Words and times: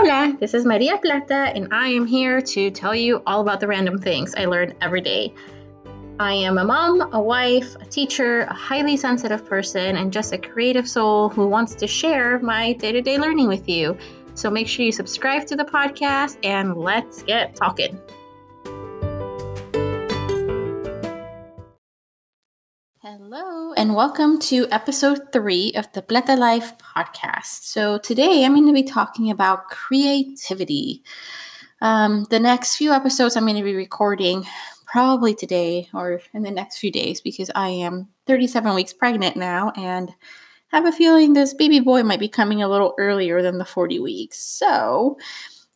Hola, 0.00 0.34
this 0.40 0.54
is 0.54 0.64
Maria 0.64 0.96
Plata, 0.96 1.52
and 1.54 1.68
I 1.74 1.88
am 1.88 2.06
here 2.06 2.40
to 2.40 2.70
tell 2.70 2.94
you 2.94 3.22
all 3.26 3.42
about 3.42 3.60
the 3.60 3.66
random 3.66 3.98
things 3.98 4.34
I 4.34 4.46
learn 4.46 4.72
every 4.80 5.02
day. 5.02 5.34
I 6.18 6.32
am 6.32 6.56
a 6.56 6.64
mom, 6.64 7.12
a 7.12 7.20
wife, 7.20 7.76
a 7.76 7.84
teacher, 7.84 8.44
a 8.44 8.54
highly 8.54 8.96
sensitive 8.96 9.44
person, 9.44 9.98
and 9.98 10.10
just 10.10 10.32
a 10.32 10.38
creative 10.38 10.88
soul 10.88 11.28
who 11.28 11.48
wants 11.48 11.74
to 11.74 11.86
share 11.86 12.38
my 12.38 12.72
day 12.72 12.92
to 12.92 13.02
day 13.02 13.18
learning 13.18 13.48
with 13.48 13.68
you. 13.68 13.98
So 14.32 14.48
make 14.48 14.68
sure 14.68 14.86
you 14.86 14.92
subscribe 14.92 15.46
to 15.48 15.54
the 15.54 15.66
podcast 15.66 16.38
and 16.44 16.78
let's 16.78 17.22
get 17.22 17.54
talking. 17.54 18.00
Hello, 23.18 23.72
and 23.72 23.96
welcome 23.96 24.38
to 24.38 24.68
episode 24.70 25.32
three 25.32 25.72
of 25.74 25.92
the 25.94 26.00
Plata 26.00 26.36
Life 26.36 26.74
podcast. 26.78 27.64
So, 27.64 27.98
today 27.98 28.44
I'm 28.44 28.54
going 28.54 28.68
to 28.68 28.72
be 28.72 28.84
talking 28.84 29.32
about 29.32 29.66
creativity. 29.68 31.02
Um, 31.80 32.28
the 32.30 32.38
next 32.38 32.76
few 32.76 32.92
episodes 32.92 33.34
I'm 33.34 33.46
going 33.46 33.56
to 33.56 33.64
be 33.64 33.74
recording 33.74 34.46
probably 34.86 35.34
today 35.34 35.88
or 35.92 36.20
in 36.32 36.44
the 36.44 36.52
next 36.52 36.78
few 36.78 36.92
days 36.92 37.20
because 37.20 37.50
I 37.52 37.70
am 37.70 38.10
37 38.28 38.76
weeks 38.76 38.92
pregnant 38.92 39.34
now 39.34 39.72
and 39.74 40.14
have 40.68 40.86
a 40.86 40.92
feeling 40.92 41.32
this 41.32 41.52
baby 41.52 41.80
boy 41.80 42.04
might 42.04 42.20
be 42.20 42.28
coming 42.28 42.62
a 42.62 42.68
little 42.68 42.94
earlier 42.96 43.42
than 43.42 43.58
the 43.58 43.64
40 43.64 43.98
weeks. 43.98 44.38
So, 44.38 45.18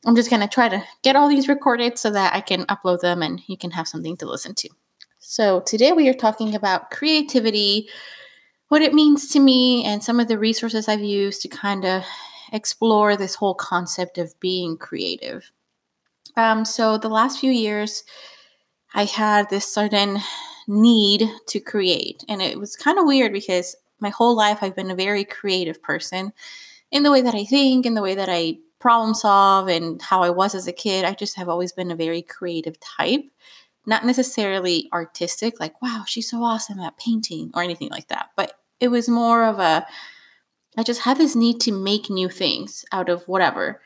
I'm 0.07 0.15
just 0.15 0.31
going 0.31 0.43
to 0.43 0.47
try 0.47 0.69
to 0.69 0.85
get 1.03 1.17
all 1.17 1.29
these 1.29 1.49
recorded 1.49 1.99
so 1.99 2.11
that 2.11 2.33
I 2.33 2.43
can 2.43 2.65
upload 2.67 3.01
them 3.01 3.23
and 3.23 3.41
you 3.49 3.57
can 3.57 3.73
have 3.73 3.89
something 3.89 4.17
to 4.19 4.27
listen 4.27 4.55
to. 4.55 4.69
So, 5.35 5.59
today 5.67 5.91
we 5.91 6.09
are 6.09 6.15
talking 6.15 6.55
about 6.55 6.93
creativity, 6.93 7.89
what 8.69 8.83
it 8.83 8.95
means 8.95 9.27
to 9.33 9.41
me, 9.41 9.85
and 9.85 10.01
some 10.01 10.21
of 10.21 10.29
the 10.29 10.39
resources 10.39 10.87
I've 10.87 11.01
used 11.01 11.43
to 11.43 11.49
kind 11.49 11.85
of 11.85 12.05
explore 12.53 13.17
this 13.17 13.35
whole 13.35 13.57
concept 13.57 14.17
of 14.17 14.39
being 14.39 14.77
creative. 14.77 15.51
Um, 16.37 16.65
so, 16.65 16.99
the 16.99 17.09
last 17.09 17.41
few 17.41 17.51
years, 17.51 18.05
I 18.95 19.07
had 19.07 19.51
this 19.51 19.67
certain 19.67 20.19
need 20.69 21.29
to 21.49 21.59
create, 21.59 22.23
and 22.29 22.41
it 22.41 22.57
was 22.57 22.77
kind 22.77 23.01
of 23.01 23.05
weird 23.05 23.33
because 23.33 23.75
my 23.99 24.11
whole 24.11 24.37
life 24.37 24.59
I've 24.63 24.77
been 24.77 24.93
a 24.93 24.95
very 24.95 25.25
creative 25.25 25.83
person 25.83 26.33
in 26.93 27.03
the 27.03 27.11
way 27.11 27.23
that 27.23 27.35
I 27.35 27.45
think, 27.45 27.87
in 27.87 27.95
the 27.95 28.03
way 28.03 28.15
that 28.15 28.29
I 28.29 28.59
problem 28.79 29.15
solve, 29.15 29.67
and 29.67 30.01
how 30.01 30.23
I 30.23 30.31
was 30.31 30.55
as 30.55 30.69
a 30.69 30.73
kid. 30.73 31.05
I 31.05 31.15
just 31.15 31.35
have 31.35 31.49
always 31.49 31.73
been 31.73 31.91
a 31.91 31.97
very 31.97 32.23
creative 32.23 32.79
type 32.79 33.25
not 33.87 34.05
necessarily 34.05 34.89
artistic, 34.93 35.61
like, 35.61 35.81
wow, 35.83 36.05
she's 36.07 36.31
so 36.31 36.43
awesome 36.43 36.81
at 36.81 36.99
painting 36.99 37.51
or 37.55 37.63
anything 37.63 37.91
like 37.91 38.09
that. 38.09 38.31
But 38.37 38.53
it 38.81 38.89
was 38.89 39.09
more 39.09 39.45
of 39.45 39.59
a, 39.59 39.87
I 40.77 40.83
just 40.83 41.03
had 41.03 41.19
this 41.19 41.37
need 41.37 41.61
to 41.63 41.73
make 41.73 42.11
new 42.11 42.29
things 42.29 42.85
out 42.93 43.09
of 43.09 43.27
whatever. 43.29 43.81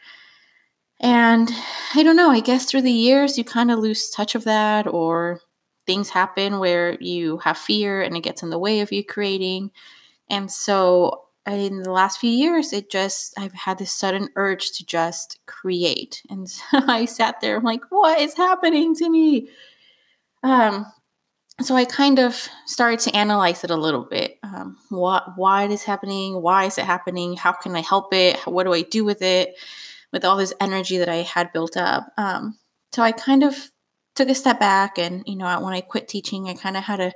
And 1.01 1.51
I 1.95 2.03
don't 2.03 2.17
know, 2.17 2.31
I 2.31 2.41
guess 2.41 2.65
through 2.65 2.83
the 2.83 2.91
years, 2.91 3.39
you 3.39 3.45
kind 3.45 3.71
of 3.71 3.79
lose 3.79 4.11
touch 4.11 4.35
of 4.35 4.45
that, 4.45 4.87
or 4.87 5.41
things 5.87 6.11
happen 6.11 6.59
where 6.59 6.97
you 7.01 7.39
have 7.39 7.57
fear 7.57 8.03
and 8.03 8.17
it 8.17 8.23
gets 8.23 8.43
in 8.43 8.51
the 8.51 8.59
way 8.59 8.81
of 8.81 8.93
you 8.93 9.05
creating. 9.05 9.71
And 10.29 10.51
so 10.51 11.23
in 11.47 11.83
the 11.83 11.93
last 11.93 12.19
few 12.19 12.31
years, 12.31 12.73
it 12.73 12.91
just, 12.91 13.33
I've 13.39 13.55
had 13.55 13.79
this 13.79 13.93
sudden 13.93 14.29
urge 14.37 14.73
to 14.73 14.85
just 14.85 15.39
create. 15.47 16.23
And 16.29 16.49
so 16.51 16.63
I 16.73 17.05
sat 17.05 17.41
there, 17.41 17.57
I'm 17.57 17.65
like, 17.65 17.85
what 17.91 18.21
is 18.21 18.35
happening 18.35 18.95
to 18.97 19.09
me? 19.09 19.49
Um, 20.43 20.87
so 21.61 21.75
I 21.75 21.85
kind 21.85 22.19
of 22.19 22.49
started 22.67 23.01
to 23.01 23.17
analyze 23.17 23.65
it 23.65 23.71
a 23.71 23.77
little 23.77 24.05
bit. 24.05 24.39
Um, 24.43 24.77
what, 24.91 25.37
why 25.37 25.65
it 25.65 25.73
is 25.73 25.83
happening? 25.83 26.41
Why 26.41 26.67
is 26.67 26.79
it 26.79 26.85
happening? 26.85 27.37
How 27.37 27.53
can 27.53 27.75
I 27.75 27.81
help 27.81 28.15
it? 28.15 28.39
What 28.47 28.65
do 28.65 28.73
I 28.73 28.83
do 28.83 29.05
with 29.05 29.23
it? 29.23 29.57
With 30.13 30.25
all 30.25 30.37
this 30.37 30.55
energy 30.61 30.99
that 30.99 31.09
I 31.09 31.17
had 31.17 31.53
built 31.53 31.77
up. 31.77 32.13
Um, 32.17 32.57
so 32.93 33.03
I 33.03 33.13
kind 33.13 33.43
of 33.43 33.55
took 34.15 34.29
a 34.29 34.35
step 34.35 34.59
back, 34.59 34.99
and 34.99 35.23
you 35.27 35.37
know, 35.37 35.61
when 35.61 35.75
I 35.75 35.81
quit 35.81 36.09
teaching, 36.09 36.49
I 36.49 36.55
kind 36.55 36.77
of 36.77 36.85
had 36.85 36.97
to 36.97 37.13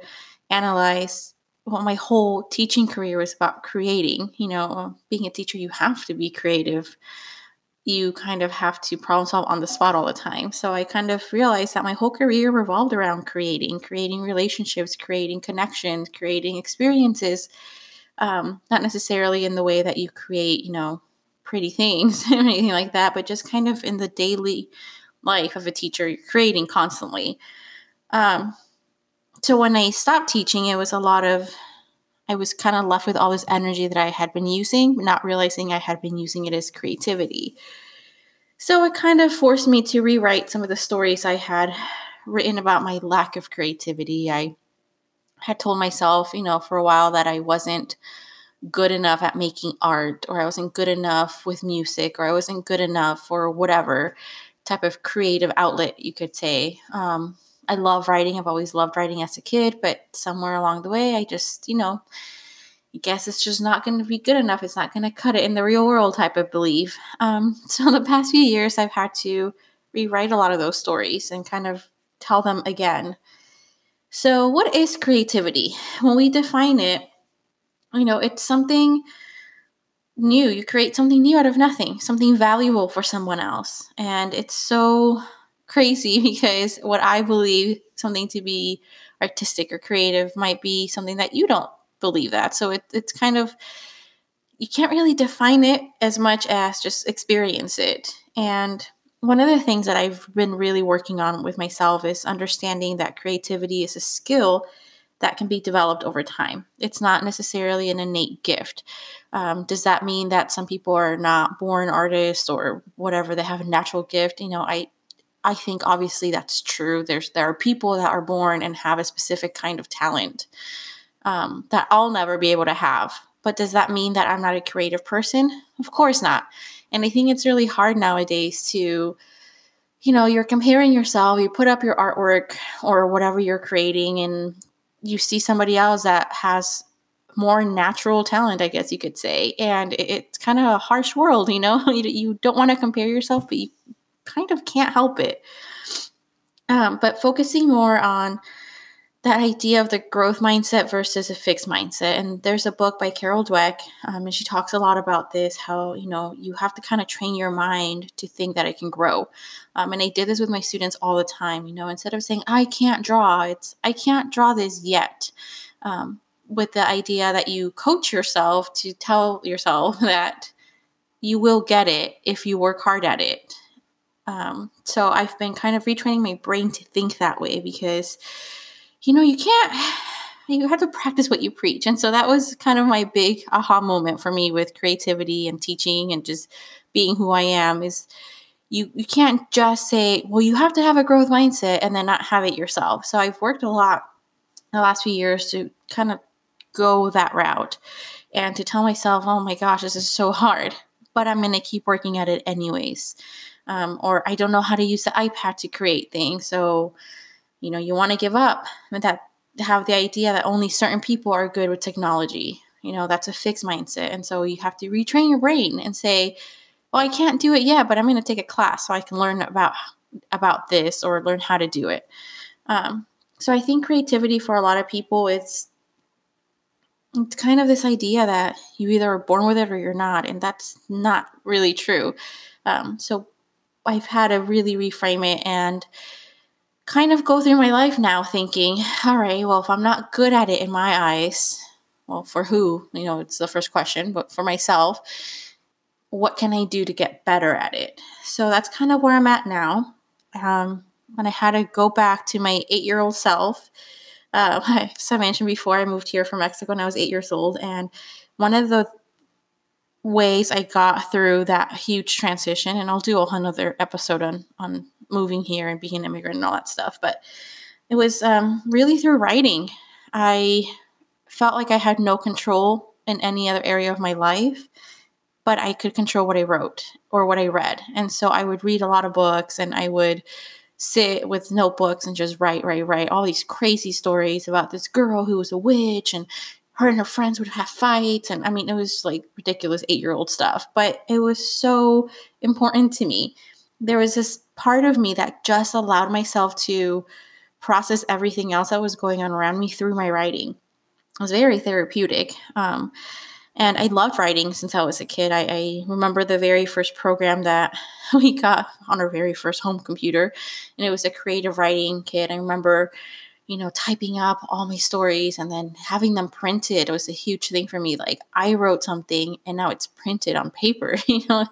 analyze 0.50 1.34
what 1.65 1.84
my 1.84 1.94
whole 1.94 2.43
teaching 2.43 2.87
career 2.87 3.16
was 3.19 3.34
about 3.34 3.62
creating. 3.62 4.32
You 4.37 4.49
know, 4.49 4.97
being 5.09 5.27
a 5.27 5.31
teacher, 5.31 5.56
you 5.56 5.71
have 5.71 6.05
to 6.06 6.15
be 6.15 6.31
creative 6.31 6.97
you 7.84 8.12
kind 8.12 8.43
of 8.43 8.50
have 8.53 8.81
to 8.81 8.97
problem 8.97 9.26
solve 9.26 9.47
on 9.48 9.60
the 9.60 9.66
spot 9.66 9.94
all 9.94 10.06
the 10.06 10.12
time. 10.12 10.53
So 10.53 10.72
I 10.72 10.84
kind 10.84 11.10
of 11.10 11.32
realized 11.32 11.75
that 11.75 11.82
my 11.82 11.94
whole 11.94 12.10
career 12.10 12.50
revolved 12.50 12.93
around 12.93 13.26
creating, 13.26 13.81
creating 13.81 14.20
relationships, 14.20 14.94
creating 14.94 15.41
connections, 15.41 16.09
creating 16.09 16.56
experiences. 16.56 17.48
Um, 18.19 18.60
not 18.70 18.82
necessarily 18.82 19.44
in 19.44 19.56
the 19.56 19.65
way 19.65 19.82
that 19.82 19.97
you 19.97 20.09
create, 20.10 20.65
you 20.65 20.70
know, 20.70 21.03
pretty 21.44 21.70
things 21.70 22.25
or 22.32 22.38
anything 22.38 22.70
like 22.70 22.93
that, 22.93 23.15
but 23.15 23.26
just 23.26 23.50
kind 23.50 23.66
of 23.66 23.82
in 23.82 23.97
the 23.97 24.09
daily 24.09 24.69
life 25.22 25.56
of 25.56 25.66
a 25.66 25.72
teacher, 25.72 26.09
you're 26.09 26.19
creating 26.31 26.66
constantly. 26.66 27.38
Um, 28.10 28.54
so 29.43 29.56
when 29.56 29.75
I 29.75 29.91
stopped 29.91 30.28
teaching, 30.28 30.66
it 30.66 30.76
was 30.76 30.93
a 30.93 31.00
lot 31.00 31.25
of 31.25 31.50
I 32.32 32.37
was 32.37 32.54
kind 32.54 32.75
of 32.75 32.87
left 32.87 33.06
with 33.06 33.16
all 33.16 33.31
this 33.31 33.44
energy 33.47 33.87
that 33.87 33.98
I 33.98 34.09
had 34.09 34.32
been 34.32 34.47
using, 34.47 34.97
not 34.97 35.25
realizing 35.25 35.70
I 35.70 35.78
had 35.78 36.00
been 36.00 36.16
using 36.16 36.47
it 36.47 36.54
as 36.54 36.70
creativity. 36.70 37.56
So 38.56 38.84
it 38.84 38.94
kind 38.94 39.20
of 39.20 39.32
forced 39.32 39.69
me 39.69 39.82
to 39.82 40.00
rewrite 40.00 40.48
some 40.48 40.62
of 40.62 40.70
the 40.70 40.76
stories 40.76 41.26
I 41.26 41.37
had 41.37 41.75
written 42.26 42.56
about 42.56 42.84
my 42.84 43.00
lack 43.03 43.37
of 43.37 43.50
creativity. 43.50 44.31
I 44.31 44.56
had 45.41 45.59
told 45.59 45.78
myself, 45.78 46.31
you 46.32 46.43
know, 46.43 46.59
for 46.59 46.78
a 46.78 46.82
while 46.82 47.10
that 47.10 47.26
I 47.26 47.41
wasn't 47.41 47.97
good 48.70 48.93
enough 48.93 49.22
at 49.22 49.37
making 49.37 49.72
art, 49.82 50.25
or 50.28 50.41
I 50.41 50.44
wasn't 50.47 50.72
good 50.72 50.88
enough 50.88 51.44
with 51.44 51.62
music, 51.62 52.19
or 52.19 52.25
I 52.25 52.32
wasn't 52.32 52.64
good 52.64 52.81
enough, 52.81 53.31
or 53.31 53.50
whatever 53.50 54.16
type 54.64 54.84
of 54.84 55.03
creative 55.03 55.53
outlet 55.56 55.99
you 55.99 56.14
could 56.14 56.34
say. 56.34 56.81
Um, 56.94 57.37
I 57.69 57.75
love 57.77 58.09
writing. 58.09 58.39
I've 58.39 58.47
always 58.47 58.75
loved 58.75 58.97
writing 58.97 59.23
as 59.23 59.37
a 59.37 59.43
kid, 59.43 59.78
but 59.81 60.06
somewhere 60.12 60.55
along 60.55 60.83
the 60.83 60.89
way, 60.89 61.15
I 61.15 61.25
just, 61.25 61.69
you 61.69 61.77
know, 61.77 62.03
I 62.95 62.99
guess 62.99 63.27
it's 63.28 63.43
just 63.43 63.61
not 63.61 63.84
going 63.84 63.99
to 63.99 64.05
be 64.05 64.19
good 64.19 64.37
enough. 64.37 64.62
It's 64.62 64.77
not 64.77 64.93
going 64.93 65.05
to 65.05 65.11
cut 65.11 65.37
it 65.37 65.45
in 65.45 65.55
the 65.55 65.65
real 65.65 65.87
world 65.87 66.15
type 66.15 66.37
of 66.37 66.50
belief. 66.50 66.99
Um, 67.21 67.55
so, 67.67 67.91
the 67.91 68.00
past 68.00 68.31
few 68.31 68.43
years, 68.43 68.78
I've 68.78 68.93
had 68.93 69.15
to 69.23 69.55
rewrite 69.95 70.33
a 70.33 70.37
lot 70.37 70.53
of 70.53 70.59
those 70.59 70.77
stories 70.77 71.31
and 71.31 71.49
kind 71.49 71.67
of 71.67 71.89
tell 72.21 72.43
them 72.43 72.62
again. 72.67 73.17
So, 74.11 74.49
what 74.49 74.75
is 74.75 74.97
creativity? 74.97 75.75
When 76.00 76.17
we 76.17 76.29
define 76.29 76.81
it, 76.81 77.03
you 77.94 78.05
know, 78.05 78.19
it's 78.19 78.43
something 78.43 79.03
new. 80.17 80.49
You 80.49 80.65
create 80.65 80.94
something 80.94 81.23
new 81.23 81.39
out 81.39 81.47
of 81.47 81.56
nothing, 81.56 81.99
something 82.00 82.37
valuable 82.37 82.89
for 82.89 83.03
someone 83.03 83.41
else. 83.41 83.89
And 83.97 84.34
it's 84.34 84.55
so 84.55 85.23
crazy 85.72 86.21
because 86.22 86.78
what 86.83 87.03
I 87.03 87.22
believe 87.22 87.81
something 87.97 88.28
to 88.28 88.43
be 88.43 88.83
artistic 89.21 89.72
or 89.72 89.78
creative 89.78 90.37
might 90.37 90.60
be 90.60 90.87
something 90.87 91.16
that 91.16 91.34
you 91.34 91.47
don't 91.47 91.71
believe 92.00 92.33
that. 92.33 92.55
So 92.55 92.71
it, 92.71 92.83
it's 92.93 93.12
kind 93.12 93.38
of, 93.38 93.55
you 94.59 94.69
can't 94.69 94.91
really 94.91 95.15
define 95.15 95.65
it 95.65 95.81
as 96.00 96.19
much 96.19 96.47
as 96.47 96.81
just 96.81 97.09
experience 97.09 97.78
it. 97.78 98.15
And 98.37 98.87
one 99.21 99.41
of 99.41 99.49
the 99.49 99.61
things 99.61 99.87
that 99.87 99.97
I've 99.97 100.27
been 100.34 100.56
really 100.56 100.82
working 100.82 101.21
on 101.21 101.44
with 101.44 101.59
myself 101.59 102.05
is 102.05 102.25
understanding 102.25 102.97
that 102.97 103.19
creativity 103.19 103.84
is 103.84 103.94
a 103.94 104.00
skill 104.00 104.66
that 105.21 105.37
can 105.37 105.47
be 105.47 105.61
developed 105.61 106.03
over 106.03 106.25
time. 106.25 106.66
It's 106.81 107.00
not 107.00 107.25
necessarily 107.25 107.88
an 107.88 108.00
innate 108.00 108.43
gift. 108.43 108.82
Um, 109.32 109.65
does 109.65 109.84
that 109.84 110.05
mean 110.05 110.31
that 110.31 110.50
some 110.50 110.66
people 110.66 110.94
are 110.94 111.16
not 111.16 111.61
born 111.61 111.88
artists 111.88 112.50
or 112.50 112.82
whatever? 112.97 113.37
They 113.37 113.44
have 113.44 113.61
a 113.61 113.65
natural 113.65 114.03
gift. 114.03 114.41
You 114.41 114.49
know, 114.49 114.62
I 114.62 114.88
I 115.44 115.54
think 115.54 115.86
obviously 115.86 116.30
that's 116.30 116.60
true. 116.60 117.04
There's 117.04 117.30
there 117.30 117.48
are 117.48 117.54
people 117.54 117.97
that 117.97 118.10
are 118.10 118.22
born 118.22 118.62
and 118.62 118.76
have 118.76 118.98
a 118.98 119.04
specific 119.04 119.54
kind 119.54 119.80
of 119.80 119.88
talent 119.88 120.47
um, 121.25 121.64
that 121.70 121.88
I'll 121.91 122.10
never 122.10 122.38
be 122.38 122.53
able 122.53 122.64
to 122.64 122.75
have. 122.75 123.12
But 123.43 123.56
does 123.56 123.72
that 123.72 123.90
mean 123.90 124.12
that 124.12 124.28
I'm 124.28 124.40
not 124.40 124.55
a 124.55 124.61
creative 124.61 125.05
person? 125.05 125.62
Of 125.81 125.90
course 125.90 126.22
not. 126.22 126.44
And 126.93 127.05
I 127.05 127.08
think 127.08 127.31
it's 127.31 127.46
really 127.46 127.67
hard 127.67 127.96
nowadays 127.96 128.69
to, 128.70 129.17
you 130.02 130.12
know, 130.12 130.26
you're 130.26 130.44
comparing 130.44 130.93
yourself. 130.93 131.40
You 131.40 131.50
put 131.50 131.69
up 131.69 131.82
your 131.82 131.96
artwork 131.96 132.56
or 132.82 133.08
whatever 133.08 133.40
you're 133.40 133.58
creating, 133.58 134.20
and 134.20 134.55
you 135.02 135.19
see 135.19 135.38
somebody 135.38 135.76
else 135.76 136.05
that 136.05 136.32
has 136.32 136.84
more 137.34 137.64
natural 137.64 138.25
talent, 138.25 138.61
I 138.61 138.69
guess 138.69 138.93
you 138.93 138.99
could 138.99 139.17
say. 139.19 139.55
And 139.58 139.94
it's 139.94 140.38
kind 140.38 140.58
of 140.58 140.67
a 140.67 140.78
harsh 140.78 141.17
world, 141.17 141.49
you 141.49 141.61
know. 141.61 141.82
you, 141.90 142.02
you 142.08 142.38
don't 142.43 142.56
want 142.56 142.70
to 142.70 142.76
compare 142.76 143.08
yourself, 143.08 143.49
but 143.49 143.58
you 143.58 143.69
kind 144.24 144.50
of 144.50 144.64
can't 144.64 144.92
help 144.92 145.19
it. 145.20 145.42
Um, 146.69 146.98
but 147.00 147.20
focusing 147.20 147.69
more 147.69 147.98
on 147.98 148.40
that 149.22 149.40
idea 149.40 149.80
of 149.80 149.88
the 149.88 150.00
growth 150.00 150.40
mindset 150.40 150.90
versus 150.90 151.30
a 151.30 151.34
fixed 151.34 151.69
mindset. 151.69 152.19
And 152.19 152.42
there's 152.42 152.66
a 152.66 152.72
book 152.72 152.98
by 152.98 153.10
Carol 153.10 153.44
Dweck, 153.44 153.78
um, 154.04 154.24
and 154.24 154.34
she 154.34 154.42
talks 154.42 154.72
a 154.72 154.80
lot 154.80 154.98
about 154.98 155.30
this 155.30 155.56
how, 155.56 155.94
you 155.94 156.08
know, 156.08 156.34
you 156.36 156.54
have 156.54 156.74
to 156.74 156.82
kind 156.82 157.00
of 157.00 157.06
train 157.06 157.36
your 157.36 157.52
mind 157.52 158.16
to 158.16 158.26
think 158.26 158.56
that 158.56 158.66
it 158.66 158.78
can 158.78 158.90
grow. 158.90 159.28
Um, 159.76 159.92
and 159.92 160.02
I 160.02 160.08
did 160.08 160.28
this 160.28 160.40
with 160.40 160.48
my 160.48 160.58
students 160.58 160.96
all 161.00 161.16
the 161.16 161.24
time, 161.24 161.66
you 161.66 161.74
know, 161.74 161.86
instead 161.86 162.14
of 162.14 162.24
saying, 162.24 162.42
I 162.48 162.64
can't 162.64 163.04
draw, 163.04 163.42
it's, 163.42 163.76
I 163.84 163.92
can't 163.92 164.32
draw 164.32 164.54
this 164.54 164.82
yet. 164.82 165.30
Um, 165.82 166.20
with 166.48 166.72
the 166.72 166.86
idea 166.86 167.32
that 167.32 167.48
you 167.48 167.70
coach 167.70 168.12
yourself 168.12 168.72
to 168.74 168.92
tell 168.92 169.40
yourself 169.44 169.98
that 170.00 170.52
you 171.20 171.38
will 171.38 171.60
get 171.60 171.88
it 171.88 172.16
if 172.24 172.44
you 172.44 172.58
work 172.58 172.80
hard 172.80 173.04
at 173.04 173.20
it. 173.20 173.54
Um, 174.26 174.70
so 174.84 175.08
I've 175.08 175.36
been 175.38 175.54
kind 175.54 175.76
of 175.76 175.84
retraining 175.84 176.22
my 176.22 176.38
brain 176.42 176.70
to 176.70 176.84
think 176.84 177.19
that 177.19 177.40
way 177.40 177.60
because, 177.60 178.19
you 179.02 179.12
know, 179.12 179.22
you 179.22 179.36
can't, 179.36 179.72
you 180.48 180.69
have 180.69 180.80
to 180.80 180.86
practice 180.88 181.30
what 181.30 181.42
you 181.42 181.50
preach. 181.50 181.86
And 181.86 181.98
so 181.98 182.10
that 182.10 182.28
was 182.28 182.54
kind 182.56 182.78
of 182.78 182.86
my 182.86 183.04
big 183.04 183.42
aha 183.50 183.80
moment 183.80 184.20
for 184.20 184.30
me 184.30 184.50
with 184.50 184.74
creativity 184.74 185.48
and 185.48 185.60
teaching 185.60 186.12
and 186.12 186.24
just 186.24 186.50
being 186.92 187.16
who 187.16 187.30
I 187.30 187.42
am 187.42 187.82
is 187.82 188.06
you, 188.69 188.90
you 188.94 189.04
can't 189.04 189.50
just 189.50 189.88
say, 189.88 190.22
well, 190.26 190.40
you 190.40 190.56
have 190.56 190.72
to 190.74 190.82
have 190.82 190.96
a 190.96 191.04
growth 191.04 191.28
mindset 191.28 191.80
and 191.82 191.94
then 191.94 192.06
not 192.06 192.22
have 192.22 192.44
it 192.44 192.56
yourself. 192.56 193.04
So 193.04 193.19
I've 193.19 193.40
worked 193.40 193.62
a 193.62 193.70
lot 193.70 194.04
the 194.72 194.80
last 194.80 195.02
few 195.02 195.12
years 195.12 195.50
to 195.50 195.70
kind 195.90 196.10
of 196.10 196.20
go 196.72 197.10
that 197.10 197.34
route 197.34 197.76
and 198.32 198.56
to 198.56 198.64
tell 198.64 198.82
myself, 198.82 199.24
oh 199.26 199.40
my 199.40 199.54
gosh, 199.54 199.82
this 199.82 199.94
is 199.94 200.08
so 200.08 200.32
hard, 200.32 200.74
but 201.12 201.28
I'm 201.28 201.42
going 201.42 201.52
to 201.52 201.60
keep 201.60 201.86
working 201.86 202.16
at 202.16 202.30
it 202.30 202.42
anyways. 202.46 203.14
Um, 203.72 203.98
or 204.02 204.22
I 204.28 204.34
don't 204.34 204.52
know 204.52 204.60
how 204.60 204.76
to 204.76 204.82
use 204.82 205.04
the 205.04 205.10
iPad 205.12 205.56
to 205.58 205.69
create 205.69 206.12
things. 206.12 206.46
So, 206.46 206.94
you 207.62 207.70
know, 207.70 207.78
you 207.78 207.94
want 207.94 208.12
to 208.12 208.19
give 208.19 208.36
up 208.36 208.66
and 208.90 209.02
that 209.02 209.20
have 209.60 209.86
the 209.86 209.94
idea 209.94 210.30
that 210.32 210.44
only 210.44 210.69
certain 210.69 211.00
people 211.00 211.32
are 211.32 211.48
good 211.48 211.70
with 211.70 211.80
technology. 211.80 212.60
You 212.82 212.92
know, 212.92 213.06
that's 213.06 213.28
a 213.28 213.32
fixed 213.32 213.64
mindset. 213.64 214.12
And 214.12 214.26
so 214.26 214.42
you 214.42 214.58
have 214.60 214.76
to 214.78 214.90
retrain 214.90 215.30
your 215.30 215.38
brain 215.38 215.80
and 215.80 215.96
say, 215.96 216.36
well, 216.92 217.02
I 217.02 217.08
can't 217.08 217.40
do 217.40 217.54
it 217.54 217.62
yet, 217.62 217.88
but 217.88 217.96
I'm 217.96 218.04
going 218.04 218.16
to 218.16 218.22
take 218.22 218.44
a 218.44 218.54
class 218.54 218.86
so 218.86 218.92
I 218.92 219.00
can 219.00 219.19
learn 219.19 219.40
about 219.40 219.72
about 220.30 220.69
this 220.69 221.02
or 221.02 221.24
learn 221.24 221.40
how 221.40 221.56
to 221.56 221.66
do 221.66 221.88
it. 221.88 222.06
Um, 222.66 223.06
so 223.38 223.54
I 223.54 223.60
think 223.60 223.86
creativity 223.86 224.38
for 224.38 224.54
a 224.54 224.60
lot 224.60 224.76
of 224.76 224.86
people 224.86 225.28
it's 225.28 225.69
it's 227.14 227.36
kind 227.36 227.58
of 227.58 227.69
this 227.69 227.86
idea 227.86 228.26
that 228.26 228.56
you 228.76 228.90
either 228.90 229.08
are 229.10 229.19
born 229.19 229.46
with 229.46 229.56
it 229.56 229.70
or 229.70 229.78
you're 229.78 229.94
not, 229.94 230.28
and 230.28 230.40
that's 230.40 230.78
not 230.90 231.26
really 231.44 231.72
true. 231.72 232.14
Um, 232.66 232.98
so 232.98 233.28
I've 233.84 234.06
had 234.06 234.29
to 234.29 234.37
really 234.37 234.76
reframe 234.76 235.26
it 235.26 235.43
and 235.46 235.84
kind 236.87 237.12
of 237.12 237.25
go 237.25 237.40
through 237.40 237.56
my 237.56 237.70
life 237.70 237.99
now 237.99 238.23
thinking, 238.23 238.79
all 239.05 239.17
right, 239.17 239.46
well, 239.46 239.61
if 239.61 239.70
I'm 239.70 239.82
not 239.82 240.12
good 240.12 240.32
at 240.32 240.49
it 240.49 240.61
in 240.61 240.70
my 240.70 241.14
eyes, 241.14 241.61
well, 242.06 242.25
for 242.25 242.44
who? 242.44 242.88
You 242.93 243.05
know, 243.05 243.20
it's 243.20 243.38
the 243.38 243.49
first 243.49 243.73
question, 243.73 244.12
but 244.12 244.32
for 244.32 244.43
myself, 244.43 245.00
what 246.11 246.37
can 246.37 246.52
I 246.52 246.64
do 246.64 246.84
to 246.84 246.93
get 246.93 247.25
better 247.25 247.55
at 247.55 247.75
it? 247.75 248.00
So 248.25 248.50
that's 248.50 248.69
kind 248.69 248.93
of 248.93 249.02
where 249.02 249.17
I'm 249.17 249.26
at 249.26 249.46
now. 249.46 249.94
Um, 250.40 250.84
and 251.17 251.26
I 251.26 251.31
had 251.31 251.52
to 251.52 251.64
go 251.64 251.88
back 251.88 252.26
to 252.26 252.38
my 252.38 252.61
eight 252.70 252.82
year 252.82 252.99
old 252.99 253.17
self. 253.17 253.70
Uh, 254.32 254.61
as 254.96 255.12
I 255.12 255.17
mentioned 255.17 255.46
before, 255.46 255.79
I 255.79 255.84
moved 255.84 256.08
here 256.08 256.25
from 256.25 256.40
Mexico 256.40 256.73
when 256.73 256.81
I 256.81 256.87
was 256.87 256.96
eight 256.96 257.11
years 257.11 257.32
old. 257.32 257.58
And 257.61 257.88
one 258.37 258.55
of 258.55 258.69
the 258.69 258.87
ways 260.02 260.50
I 260.50 260.62
got 260.62 261.12
through 261.12 261.46
that 261.46 261.72
huge 261.72 262.16
transition, 262.16 262.76
and 262.76 262.90
I'll 262.90 263.00
do 263.00 263.19
a 263.19 263.25
whole 263.25 263.38
another 263.38 263.76
episode 263.78 264.22
on, 264.22 264.46
on 264.58 264.87
moving 265.10 265.43
here 265.43 265.69
and 265.69 265.81
being 265.81 265.96
an 265.96 266.04
immigrant 266.04 266.37
and 266.37 266.44
all 266.44 266.52
that 266.52 266.69
stuff, 266.69 266.99
but 267.00 267.22
it 267.88 267.94
was 267.94 268.22
um, 268.22 268.62
really 268.66 268.99
through 268.99 269.16
writing. 269.16 269.70
I 270.12 270.64
felt 271.28 271.54
like 271.54 271.70
I 271.70 271.76
had 271.76 271.99
no 271.99 272.16
control 272.16 272.94
in 273.06 273.20
any 273.20 273.49
other 273.49 273.62
area 273.64 273.93
of 273.93 273.99
my 273.99 274.12
life 274.12 274.69
but 275.44 275.58
I 275.58 275.72
could 275.72 275.94
control 275.94 276.26
what 276.26 276.37
I 276.37 276.44
wrote 276.44 276.84
or 277.10 277.26
what 277.26 277.38
I 277.38 277.48
read. 277.48 277.81
And 277.94 278.12
so 278.12 278.28
I 278.28 278.44
would 278.44 278.64
read 278.64 278.82
a 278.82 278.87
lot 278.87 279.05
of 279.05 279.12
books 279.12 279.58
and 279.58 279.75
I 279.75 279.88
would 279.88 280.22
sit 280.76 281.28
with 281.28 281.52
notebooks 281.52 282.06
and 282.06 282.16
just 282.16 282.37
write, 282.40 282.64
write, 282.64 282.87
write 282.87 283.08
all 283.08 283.25
these 283.25 283.44
crazy 283.44 283.93
stories 283.93 284.48
about 284.48 284.70
this 284.70 284.88
girl 284.88 285.25
who 285.25 285.37
was 285.37 285.52
a 285.52 285.58
witch 285.58 286.14
and 286.14 286.26
her 286.82 286.88
and 286.88 286.99
her 286.99 287.05
friends 287.05 287.38
would 287.38 287.49
have 287.49 287.69
fights. 287.69 288.31
And 288.31 288.44
I 288.44 288.50
mean, 288.50 288.69
it 288.69 288.75
was 288.75 289.05
like 289.05 289.25
ridiculous 289.37 289.84
eight 289.88 290.00
year 290.00 290.12
old 290.12 290.31
stuff, 290.31 290.67
but 290.75 291.02
it 291.08 291.20
was 291.20 291.52
so 291.52 292.11
important 292.40 292.93
to 292.94 293.06
me. 293.06 293.34
There 293.81 293.99
was 293.99 294.14
this 294.14 294.40
part 294.55 294.84
of 294.84 294.99
me 294.99 295.14
that 295.14 295.44
just 295.44 295.75
allowed 295.75 296.12
myself 296.12 296.56
to 296.64 297.06
process 297.61 298.05
everything 298.08 298.52
else 298.52 298.70
that 298.70 298.82
was 298.82 298.96
going 298.96 299.23
on 299.23 299.31
around 299.31 299.58
me 299.58 299.69
through 299.69 299.94
my 299.94 300.11
writing. 300.11 300.50
It 300.50 301.23
was 301.23 301.31
very 301.31 301.58
therapeutic. 301.58 302.34
Um, 302.56 302.93
and 303.55 303.76
I 303.76 303.87
loved 303.87 304.19
writing 304.19 304.52
since 304.52 304.75
I 304.75 304.82
was 304.82 305.00
a 305.00 305.05
kid. 305.05 305.31
I, 305.31 305.46
I, 305.49 305.82
remember 305.87 306.25
the 306.25 306.38
very 306.38 306.64
first 306.64 306.94
program 306.94 307.43
that 307.43 307.76
we 308.14 308.32
got 308.32 308.67
on 308.88 309.00
our 309.00 309.11
very 309.11 309.34
first 309.34 309.61
home 309.61 309.79
computer, 309.79 310.32
and 310.79 310.87
it 310.87 310.90
was 310.90 311.05
a 311.05 311.11
creative 311.11 311.58
writing 311.58 312.02
kit. 312.02 312.31
I 312.31 312.37
remember, 312.37 312.93
you 313.47 313.59
know, 313.59 313.71
typing 313.71 314.19
up 314.19 314.39
all 314.49 314.67
my 314.67 314.77
stories 314.77 315.39
and 315.39 315.50
then 315.50 315.75
having 315.87 316.15
them 316.15 316.29
printed. 316.29 316.89
Was 316.89 317.09
a 317.09 317.12
huge 317.12 317.49
thing 317.49 317.67
for 317.67 317.81
me. 317.81 317.97
Like 317.97 318.21
I 318.35 318.55
wrote 318.55 318.83
something 318.83 319.37
and 319.47 319.56
now 319.56 319.71
it's 319.71 319.87
printed 319.87 320.37
on 320.37 320.50
paper. 320.50 320.97
you 321.06 321.23
know, 321.29 321.47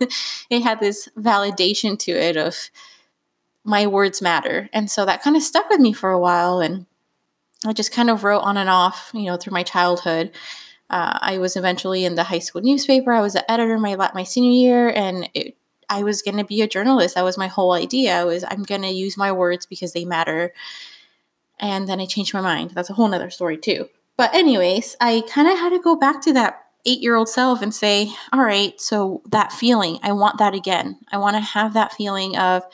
it 0.51 0.63
had 0.63 0.81
this 0.81 1.09
validation 1.17 1.99
to 2.01 2.13
it 2.13 2.37
of 2.37 2.71
my 3.65 3.87
words 3.87 4.23
matter. 4.23 4.69
And 4.73 4.91
so 4.91 5.05
that 5.05 5.23
kind 5.23 5.37
of 5.37 5.43
stuck 5.43 5.69
with 5.69 5.81
me 5.81 5.93
for 5.93 6.11
a 6.11 6.19
while. 6.19 6.61
And 6.61 6.87
I 7.67 7.73
just 7.73 7.93
kind 7.93 8.09
of 8.09 8.25
wrote 8.25 8.41
on 8.41 8.57
and 8.57 8.71
off, 8.71 9.11
you 9.13 9.25
know, 9.25 9.37
through 9.37 9.53
my 9.53 9.63
childhood. 9.63 10.33
Uh, 10.89 11.19
I 11.21 11.39
was 11.39 11.57
eventually 11.57 12.05
in 12.05 12.15
the 12.15 12.25
high 12.25 12.39
school 12.39 12.63
newspaper. 12.63 13.13
I 13.13 13.21
was 13.21 13.35
an 13.35 13.43
editor 13.49 13.79
my 13.79 13.95
my 13.97 14.25
senior 14.25 14.51
year, 14.51 14.89
and 14.89 15.29
it, 15.35 15.57
I 15.89 16.03
was 16.03 16.23
going 16.23 16.39
to 16.39 16.45
be 16.45 16.63
a 16.63 16.69
journalist. 16.69 17.15
That 17.15 17.25
was 17.25 17.39
my 17.39 17.47
whole 17.47 17.73
idea. 17.73 18.27
Was 18.27 18.45
I'm 18.49 18.65
going 18.65 18.83
to 18.83 18.89
use 18.89 19.17
my 19.17 19.31
words 19.31 19.67
because 19.67 19.93
they 19.93 20.05
matter. 20.05 20.53
And 21.61 21.89
then 21.89 22.01
I 22.01 22.07
changed 22.07 22.35
my 22.35 22.41
mind. 22.41 22.73
That's 22.73 22.91
a 22.91 22.95
whole 22.95 23.07
nother 23.07 23.31
story 23.31 23.57
too. 23.57 23.89
But 24.17 24.35
anyways, 24.35 24.97
I 25.01 25.23
kind 25.29 25.49
of 25.49 25.59
had 25.59 25.71
to 25.71 25.79
go 25.79 25.95
back 25.95 26.21
to 26.23 26.33
that 26.33 26.65
eight 26.85 27.01
year 27.01 27.15
old 27.15 27.29
self 27.29 27.63
and 27.63 27.75
say, 27.75 28.13
all 28.33 28.41
right, 28.41 28.79
so 28.81 29.23
that 29.31 29.53
feeling, 29.53 29.99
I 30.03 30.13
want 30.13 30.39
that 30.39 30.55
again. 30.55 30.99
I 31.13 31.19
want 31.19 31.37
to 31.37 31.41
have 31.41 31.75
that 31.75 31.93
feeling 31.93 32.37
of 32.37 32.65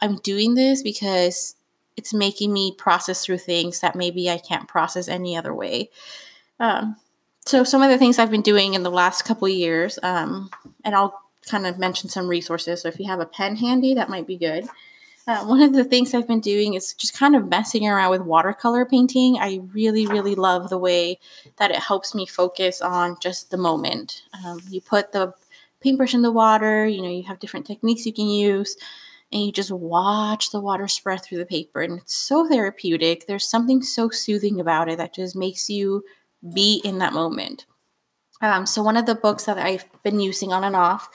I'm 0.00 0.16
doing 0.18 0.54
this 0.54 0.82
because 0.82 1.54
it's 1.96 2.12
making 2.12 2.52
me 2.52 2.74
process 2.76 3.24
through 3.24 3.38
things 3.38 3.80
that 3.80 3.94
maybe 3.94 4.28
I 4.30 4.38
can't 4.38 4.68
process 4.68 5.08
any 5.08 5.36
other 5.36 5.54
way. 5.54 5.90
Um, 6.58 6.96
so 7.44 7.64
some 7.64 7.82
of 7.82 7.90
the 7.90 7.98
things 7.98 8.18
I've 8.18 8.30
been 8.30 8.42
doing 8.42 8.74
in 8.74 8.82
the 8.82 8.90
last 8.90 9.22
couple 9.22 9.48
years, 9.48 9.98
um, 10.02 10.50
and 10.84 10.94
I'll 10.94 11.20
kind 11.48 11.66
of 11.66 11.78
mention 11.78 12.08
some 12.08 12.28
resources. 12.28 12.82
So 12.82 12.88
if 12.88 12.98
you 12.98 13.06
have 13.06 13.20
a 13.20 13.26
pen 13.26 13.56
handy, 13.56 13.94
that 13.94 14.08
might 14.08 14.26
be 14.26 14.36
good. 14.36 14.66
Uh, 15.26 15.44
one 15.44 15.62
of 15.62 15.72
the 15.72 15.84
things 15.84 16.14
I've 16.14 16.26
been 16.26 16.40
doing 16.40 16.74
is 16.74 16.94
just 16.94 17.16
kind 17.16 17.36
of 17.36 17.48
messing 17.48 17.86
around 17.86 18.10
with 18.10 18.22
watercolor 18.22 18.84
painting. 18.84 19.38
I 19.38 19.60
really, 19.72 20.06
really 20.06 20.34
love 20.34 20.68
the 20.68 20.78
way 20.78 21.20
that 21.58 21.70
it 21.70 21.78
helps 21.78 22.14
me 22.14 22.26
focus 22.26 22.80
on 22.80 23.16
just 23.20 23.50
the 23.50 23.56
moment. 23.56 24.22
Um, 24.44 24.60
you 24.68 24.80
put 24.80 25.12
the 25.12 25.32
paintbrush 25.80 26.14
in 26.14 26.22
the 26.22 26.32
water, 26.32 26.86
you 26.86 27.02
know, 27.02 27.08
you 27.08 27.22
have 27.24 27.38
different 27.38 27.66
techniques 27.66 28.04
you 28.04 28.12
can 28.12 28.28
use, 28.28 28.76
and 29.30 29.42
you 29.42 29.52
just 29.52 29.70
watch 29.70 30.50
the 30.50 30.60
water 30.60 30.88
spread 30.88 31.22
through 31.22 31.38
the 31.38 31.46
paper. 31.46 31.82
And 31.82 31.98
it's 32.00 32.14
so 32.14 32.48
therapeutic. 32.48 33.26
There's 33.26 33.48
something 33.48 33.80
so 33.82 34.10
soothing 34.10 34.60
about 34.60 34.88
it 34.88 34.98
that 34.98 35.14
just 35.14 35.36
makes 35.36 35.70
you 35.70 36.04
be 36.52 36.80
in 36.84 36.98
that 36.98 37.12
moment. 37.12 37.66
Um, 38.40 38.66
so 38.66 38.82
one 38.82 38.96
of 38.96 39.06
the 39.06 39.14
books 39.14 39.44
that 39.44 39.56
I've 39.56 39.84
been 40.02 40.18
using 40.18 40.52
on 40.52 40.64
and 40.64 40.74
off, 40.74 41.08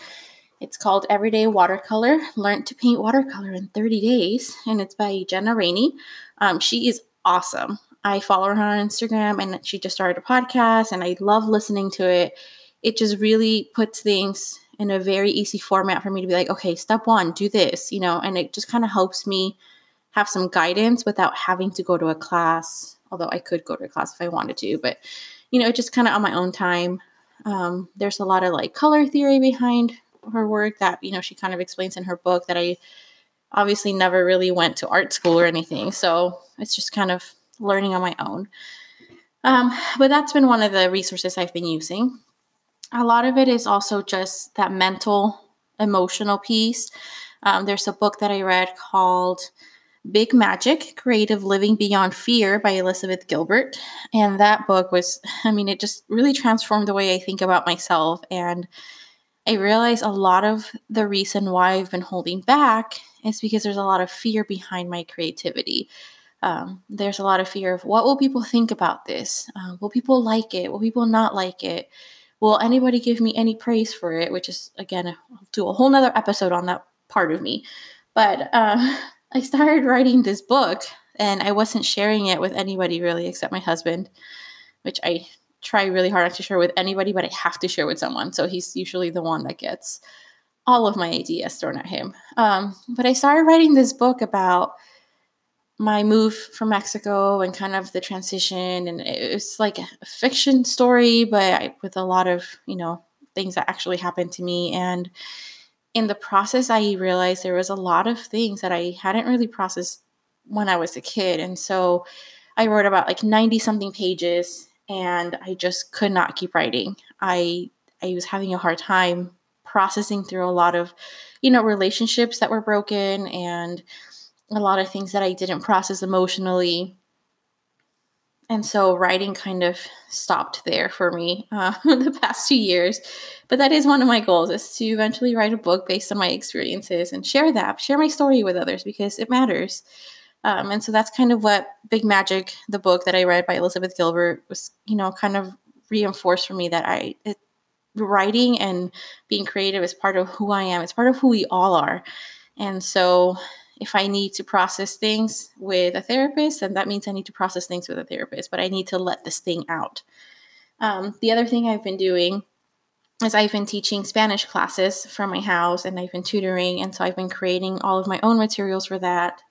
it's 0.59 0.77
called 0.77 1.05
Everyday 1.09 1.47
Watercolor: 1.47 2.19
Learn 2.35 2.63
to 2.63 2.75
Paint 2.75 2.99
Watercolor 2.99 3.53
in 3.53 3.67
30 3.67 4.01
Days, 4.01 4.55
and 4.65 4.81
it's 4.81 4.95
by 4.95 5.23
Jenna 5.27 5.55
Rainey. 5.55 5.93
Um, 6.39 6.59
she 6.59 6.87
is 6.87 7.01
awesome. 7.25 7.79
I 8.03 8.19
follow 8.19 8.47
her 8.53 8.61
on 8.61 8.87
Instagram, 8.87 9.41
and 9.41 9.65
she 9.65 9.79
just 9.79 9.95
started 9.95 10.17
a 10.17 10.21
podcast, 10.21 10.91
and 10.91 11.03
I 11.03 11.17
love 11.19 11.47
listening 11.47 11.91
to 11.91 12.09
it. 12.09 12.37
It 12.83 12.97
just 12.97 13.19
really 13.19 13.69
puts 13.75 14.01
things 14.01 14.59
in 14.79 14.91
a 14.91 14.99
very 14.99 15.31
easy 15.31 15.57
format 15.57 16.03
for 16.03 16.11
me 16.11 16.21
to 16.21 16.27
be 16.27 16.33
like, 16.33 16.49
okay, 16.49 16.75
step 16.75 17.07
one, 17.07 17.31
do 17.31 17.49
this, 17.49 17.91
you 17.91 17.99
know, 17.99 18.19
and 18.19 18.37
it 18.37 18.53
just 18.53 18.67
kind 18.67 18.83
of 18.83 18.91
helps 18.91 19.25
me 19.25 19.57
have 20.11 20.29
some 20.29 20.47
guidance 20.47 21.03
without 21.05 21.35
having 21.35 21.71
to 21.71 21.83
go 21.83 21.97
to 21.97 22.07
a 22.07 22.15
class 22.15 22.97
although 23.11 23.29
I 23.31 23.39
could 23.39 23.65
go 23.65 23.75
to 23.75 23.85
a 23.85 23.89
class 23.89 24.13
if 24.13 24.21
I 24.21 24.27
wanted 24.27 24.57
to, 24.57 24.77
but 24.81 24.97
you 25.51 25.59
know, 25.59 25.71
just 25.71 25.91
kind 25.91 26.07
of 26.07 26.13
on 26.13 26.21
my 26.21 26.33
own 26.33 26.51
time. 26.51 27.01
Um, 27.45 27.87
there's 27.95 28.19
a 28.19 28.25
lot 28.25 28.43
of 28.43 28.51
like 28.51 28.73
color 28.73 29.05
theory 29.05 29.39
behind 29.39 29.93
her 30.33 30.47
work 30.47 30.79
that 30.79 30.99
you 31.03 31.11
know 31.11 31.21
she 31.21 31.35
kind 31.35 31.53
of 31.53 31.59
explains 31.59 31.97
in 31.97 32.05
her 32.05 32.17
book 32.17 32.47
that 32.47 32.57
I 32.57 32.77
obviously 33.51 33.93
never 33.93 34.25
really 34.25 34.51
went 34.51 34.77
to 34.77 34.87
art 34.87 35.13
school 35.13 35.39
or 35.39 35.45
anything, 35.45 35.91
so 35.91 36.39
it's 36.57 36.75
just 36.75 36.91
kind 36.91 37.11
of 37.11 37.33
learning 37.59 37.93
on 37.93 38.01
my 38.01 38.15
own. 38.19 38.49
Um, 39.43 39.71
but 39.97 40.09
that's 40.09 40.33
been 40.33 40.47
one 40.47 40.61
of 40.61 40.71
the 40.71 40.91
resources 40.91 41.37
I've 41.37 41.53
been 41.53 41.65
using. 41.65 42.19
A 42.91 43.03
lot 43.03 43.25
of 43.25 43.37
it 43.37 43.47
is 43.47 43.67
also 43.67 44.01
just 44.01 44.55
that 44.55 44.71
mental, 44.71 45.39
emotional 45.79 46.37
piece. 46.37 46.89
Um, 47.43 47.65
there's 47.65 47.87
a 47.87 47.93
book 47.93 48.19
that 48.19 48.31
I 48.31 48.41
read 48.41 48.69
called 48.75 49.39
Big 50.09 50.33
Magic 50.33 50.95
Creative 50.95 51.43
Living 51.43 51.75
Beyond 51.75 52.13
Fear 52.13 52.59
by 52.59 52.71
Elizabeth 52.71 53.27
Gilbert. 53.27 53.77
And 54.13 54.39
that 54.39 54.67
book 54.67 54.91
was, 54.91 55.19
I 55.43 55.51
mean, 55.51 55.67
it 55.67 55.79
just 55.79 56.03
really 56.07 56.33
transformed 56.33 56.87
the 56.87 56.93
way 56.93 57.13
I 57.13 57.19
think 57.19 57.41
about 57.41 57.65
myself. 57.65 58.21
And 58.31 58.67
I 59.47 59.53
realize 59.53 60.01
a 60.01 60.09
lot 60.09 60.43
of 60.43 60.71
the 60.89 61.07
reason 61.07 61.51
why 61.51 61.73
I've 61.73 61.91
been 61.91 62.01
holding 62.01 62.41
back 62.41 62.99
is 63.23 63.39
because 63.39 63.63
there's 63.63 63.77
a 63.77 63.83
lot 63.83 64.01
of 64.01 64.11
fear 64.11 64.43
behind 64.43 64.89
my 64.89 65.03
creativity. 65.03 65.89
Um, 66.43 66.83
there's 66.89 67.19
a 67.19 67.23
lot 67.23 67.39
of 67.39 67.47
fear 67.47 67.73
of 67.73 67.85
what 67.85 68.03
will 68.03 68.17
people 68.17 68.43
think 68.43 68.71
about 68.71 69.05
this? 69.05 69.49
Uh, 69.55 69.77
will 69.79 69.89
people 69.89 70.21
like 70.21 70.53
it? 70.53 70.71
Will 70.71 70.79
people 70.79 71.05
not 71.05 71.33
like 71.33 71.63
it? 71.63 71.89
will 72.39 72.59
anybody 72.59 72.99
give 72.99 73.19
me 73.19 73.33
any 73.35 73.55
praise 73.55 73.93
for 73.93 74.13
it? 74.13 74.31
Which 74.31 74.49
is, 74.49 74.71
again, 74.77 75.07
I'll 75.07 75.47
do 75.51 75.67
a 75.67 75.73
whole 75.73 75.89
nother 75.89 76.11
episode 76.15 76.51
on 76.51 76.65
that 76.67 76.85
part 77.09 77.31
of 77.31 77.41
me. 77.41 77.65
But 78.13 78.49
uh, 78.53 78.97
I 79.33 79.41
started 79.41 79.85
writing 79.85 80.23
this 80.23 80.41
book 80.41 80.83
and 81.15 81.41
I 81.41 81.51
wasn't 81.51 81.85
sharing 81.85 82.27
it 82.27 82.39
with 82.39 82.53
anybody 82.53 83.01
really 83.01 83.27
except 83.27 83.51
my 83.51 83.59
husband, 83.59 84.09
which 84.83 84.99
I 85.03 85.27
try 85.61 85.85
really 85.85 86.09
hard 86.09 86.25
not 86.25 86.35
to 86.35 86.43
share 86.43 86.57
with 86.57 86.71
anybody, 86.77 87.13
but 87.13 87.25
I 87.25 87.29
have 87.43 87.59
to 87.59 87.67
share 87.67 87.87
with 87.87 87.99
someone. 87.99 88.33
So 88.33 88.47
he's 88.47 88.75
usually 88.75 89.09
the 89.09 89.21
one 89.21 89.43
that 89.43 89.57
gets 89.57 89.99
all 90.65 90.85
of 90.85 90.95
my 90.95 91.09
ideas 91.09 91.55
thrown 91.55 91.77
at 91.77 91.85
him. 91.85 92.13
Um, 92.35 92.75
but 92.89 93.05
I 93.05 93.13
started 93.13 93.43
writing 93.43 93.73
this 93.73 93.93
book 93.93 94.21
about 94.21 94.73
my 95.79 96.03
move 96.03 96.35
from 96.35 96.69
Mexico 96.69 97.41
and 97.41 97.53
kind 97.53 97.75
of 97.75 97.91
the 97.91 98.01
transition. 98.01 98.87
And 98.87 98.99
it's 98.99 99.59
like 99.59 99.77
a 99.77 99.87
fiction 100.05 100.65
story, 100.65 101.23
but 101.23 101.53
I, 101.53 101.75
with 101.81 101.95
a 101.95 102.03
lot 102.03 102.27
of, 102.27 102.43
you 102.65 102.75
know, 102.75 103.03
things 103.35 103.55
that 103.55 103.69
actually 103.69 103.97
happened 103.97 104.31
to 104.33 104.43
me. 104.43 104.73
And 104.73 105.09
in 105.93 106.07
the 106.07 106.15
process, 106.15 106.69
I 106.69 106.93
realized 106.93 107.43
there 107.43 107.53
was 107.53 107.69
a 107.69 107.75
lot 107.75 108.07
of 108.07 108.19
things 108.19 108.61
that 108.61 108.71
I 108.71 108.95
hadn't 109.01 109.27
really 109.27 109.47
processed 109.47 110.01
when 110.45 110.67
I 110.67 110.77
was 110.77 110.97
a 110.97 111.01
kid. 111.01 111.39
And 111.39 111.57
so 111.57 112.05
I 112.57 112.67
wrote 112.67 112.85
about 112.85 113.07
like 113.07 113.23
90 113.23 113.59
something 113.59 113.91
pages 113.91 114.66
and 114.89 115.37
I 115.45 115.53
just 115.53 115.91
could 115.91 116.11
not 116.11 116.35
keep 116.35 116.55
writing. 116.55 116.95
I 117.21 117.71
I 118.01 118.13
was 118.13 118.25
having 118.25 118.53
a 118.53 118.59
hard 118.59 118.77
time 118.77 119.31
processing 119.63 120.23
through 120.23 120.47
a 120.47 120.51
lot 120.51 120.75
of, 120.75 120.93
you 121.41 121.51
know, 121.51 121.63
relationships 121.63 122.39
that 122.39 122.49
were 122.49 122.61
broken 122.61 123.27
and 123.27 123.83
a 124.51 124.59
lot 124.59 124.79
of 124.79 124.89
things 124.89 125.11
that 125.11 125.23
I 125.23 125.33
didn't 125.33 125.61
process 125.61 126.01
emotionally. 126.01 126.95
And 128.49 128.65
so 128.65 128.95
writing 128.95 129.33
kind 129.33 129.61
of 129.61 129.77
stopped 130.07 130.63
there 130.63 130.87
for 130.87 131.11
me 131.11 131.47
uh, 131.51 131.73
the 131.83 132.17
past 132.21 132.47
two 132.47 132.55
years. 132.55 133.01
But 133.49 133.59
that 133.59 133.73
is 133.73 133.85
one 133.85 134.01
of 134.01 134.07
my 134.07 134.21
goals 134.21 134.49
is 134.49 134.77
to 134.77 134.85
eventually 134.85 135.35
write 135.35 135.53
a 135.53 135.57
book 135.57 135.85
based 135.87 136.11
on 136.11 136.17
my 136.17 136.29
experiences 136.29 137.11
and 137.11 137.25
share 137.25 137.51
that, 137.51 137.81
share 137.81 137.97
my 137.97 138.07
story 138.07 138.43
with 138.43 138.55
others 138.55 138.83
because 138.83 139.19
it 139.19 139.29
matters. 139.29 139.83
Um, 140.47 140.71
and 140.71 140.81
so 140.81 140.93
that's 140.93 141.11
kind 141.11 141.33
of 141.33 141.43
what 141.43 141.67
Big 141.89 142.05
Magic, 142.05 142.55
the 142.69 142.79
book 142.79 143.03
that 143.03 143.15
I 143.15 143.25
read 143.25 143.45
by 143.45 143.55
Elizabeth 143.55 143.97
Gilbert, 143.97 144.45
was, 144.47 144.71
you 144.85 144.95
know, 144.95 145.11
kind 145.11 145.35
of 145.35 145.51
reinforced 145.89 146.47
for 146.47 146.53
me 146.53 146.69
that 146.69 146.87
I, 146.87 147.15
it, 147.25 147.35
writing 147.95 148.57
and 148.57 148.91
being 149.27 149.45
creative 149.45 149.83
is 149.83 149.93
part 149.93 150.15
of 150.15 150.29
who 150.29 150.53
I 150.53 150.63
am. 150.63 150.81
It's 150.81 150.93
part 150.93 151.09
of 151.09 151.17
who 151.17 151.27
we 151.27 151.43
all 151.51 151.75
are. 151.75 152.01
And 152.57 152.81
so 152.81 153.35
if 153.81 153.93
I 153.93 154.07
need 154.07 154.35
to 154.35 154.43
process 154.45 154.95
things 154.95 155.49
with 155.59 155.95
a 155.95 156.01
therapist, 156.01 156.61
then 156.61 156.75
that 156.75 156.87
means 156.87 157.09
I 157.09 157.11
need 157.11 157.25
to 157.25 157.33
process 157.33 157.67
things 157.67 157.89
with 157.89 157.99
a 157.99 158.05
therapist, 158.05 158.49
but 158.49 158.61
I 158.61 158.69
need 158.69 158.87
to 158.87 158.97
let 158.97 159.25
this 159.25 159.39
thing 159.39 159.65
out. 159.67 160.01
Um, 160.79 161.13
the 161.19 161.33
other 161.33 161.45
thing 161.45 161.67
I've 161.67 161.83
been 161.83 161.97
doing 161.97 162.43
is 163.21 163.35
I've 163.35 163.51
been 163.51 163.65
teaching 163.65 164.05
Spanish 164.05 164.45
classes 164.45 165.05
from 165.07 165.29
my 165.29 165.41
house 165.41 165.83
and 165.83 165.99
I've 165.99 166.13
been 166.13 166.23
tutoring. 166.23 166.81
And 166.81 166.95
so 166.95 167.03
I've 167.03 167.17
been 167.17 167.29
creating 167.29 167.81
all 167.81 167.99
of 167.99 168.07
my 168.07 168.21
own 168.23 168.37
materials 168.37 168.85
for 168.85 168.97
that. 168.99 169.41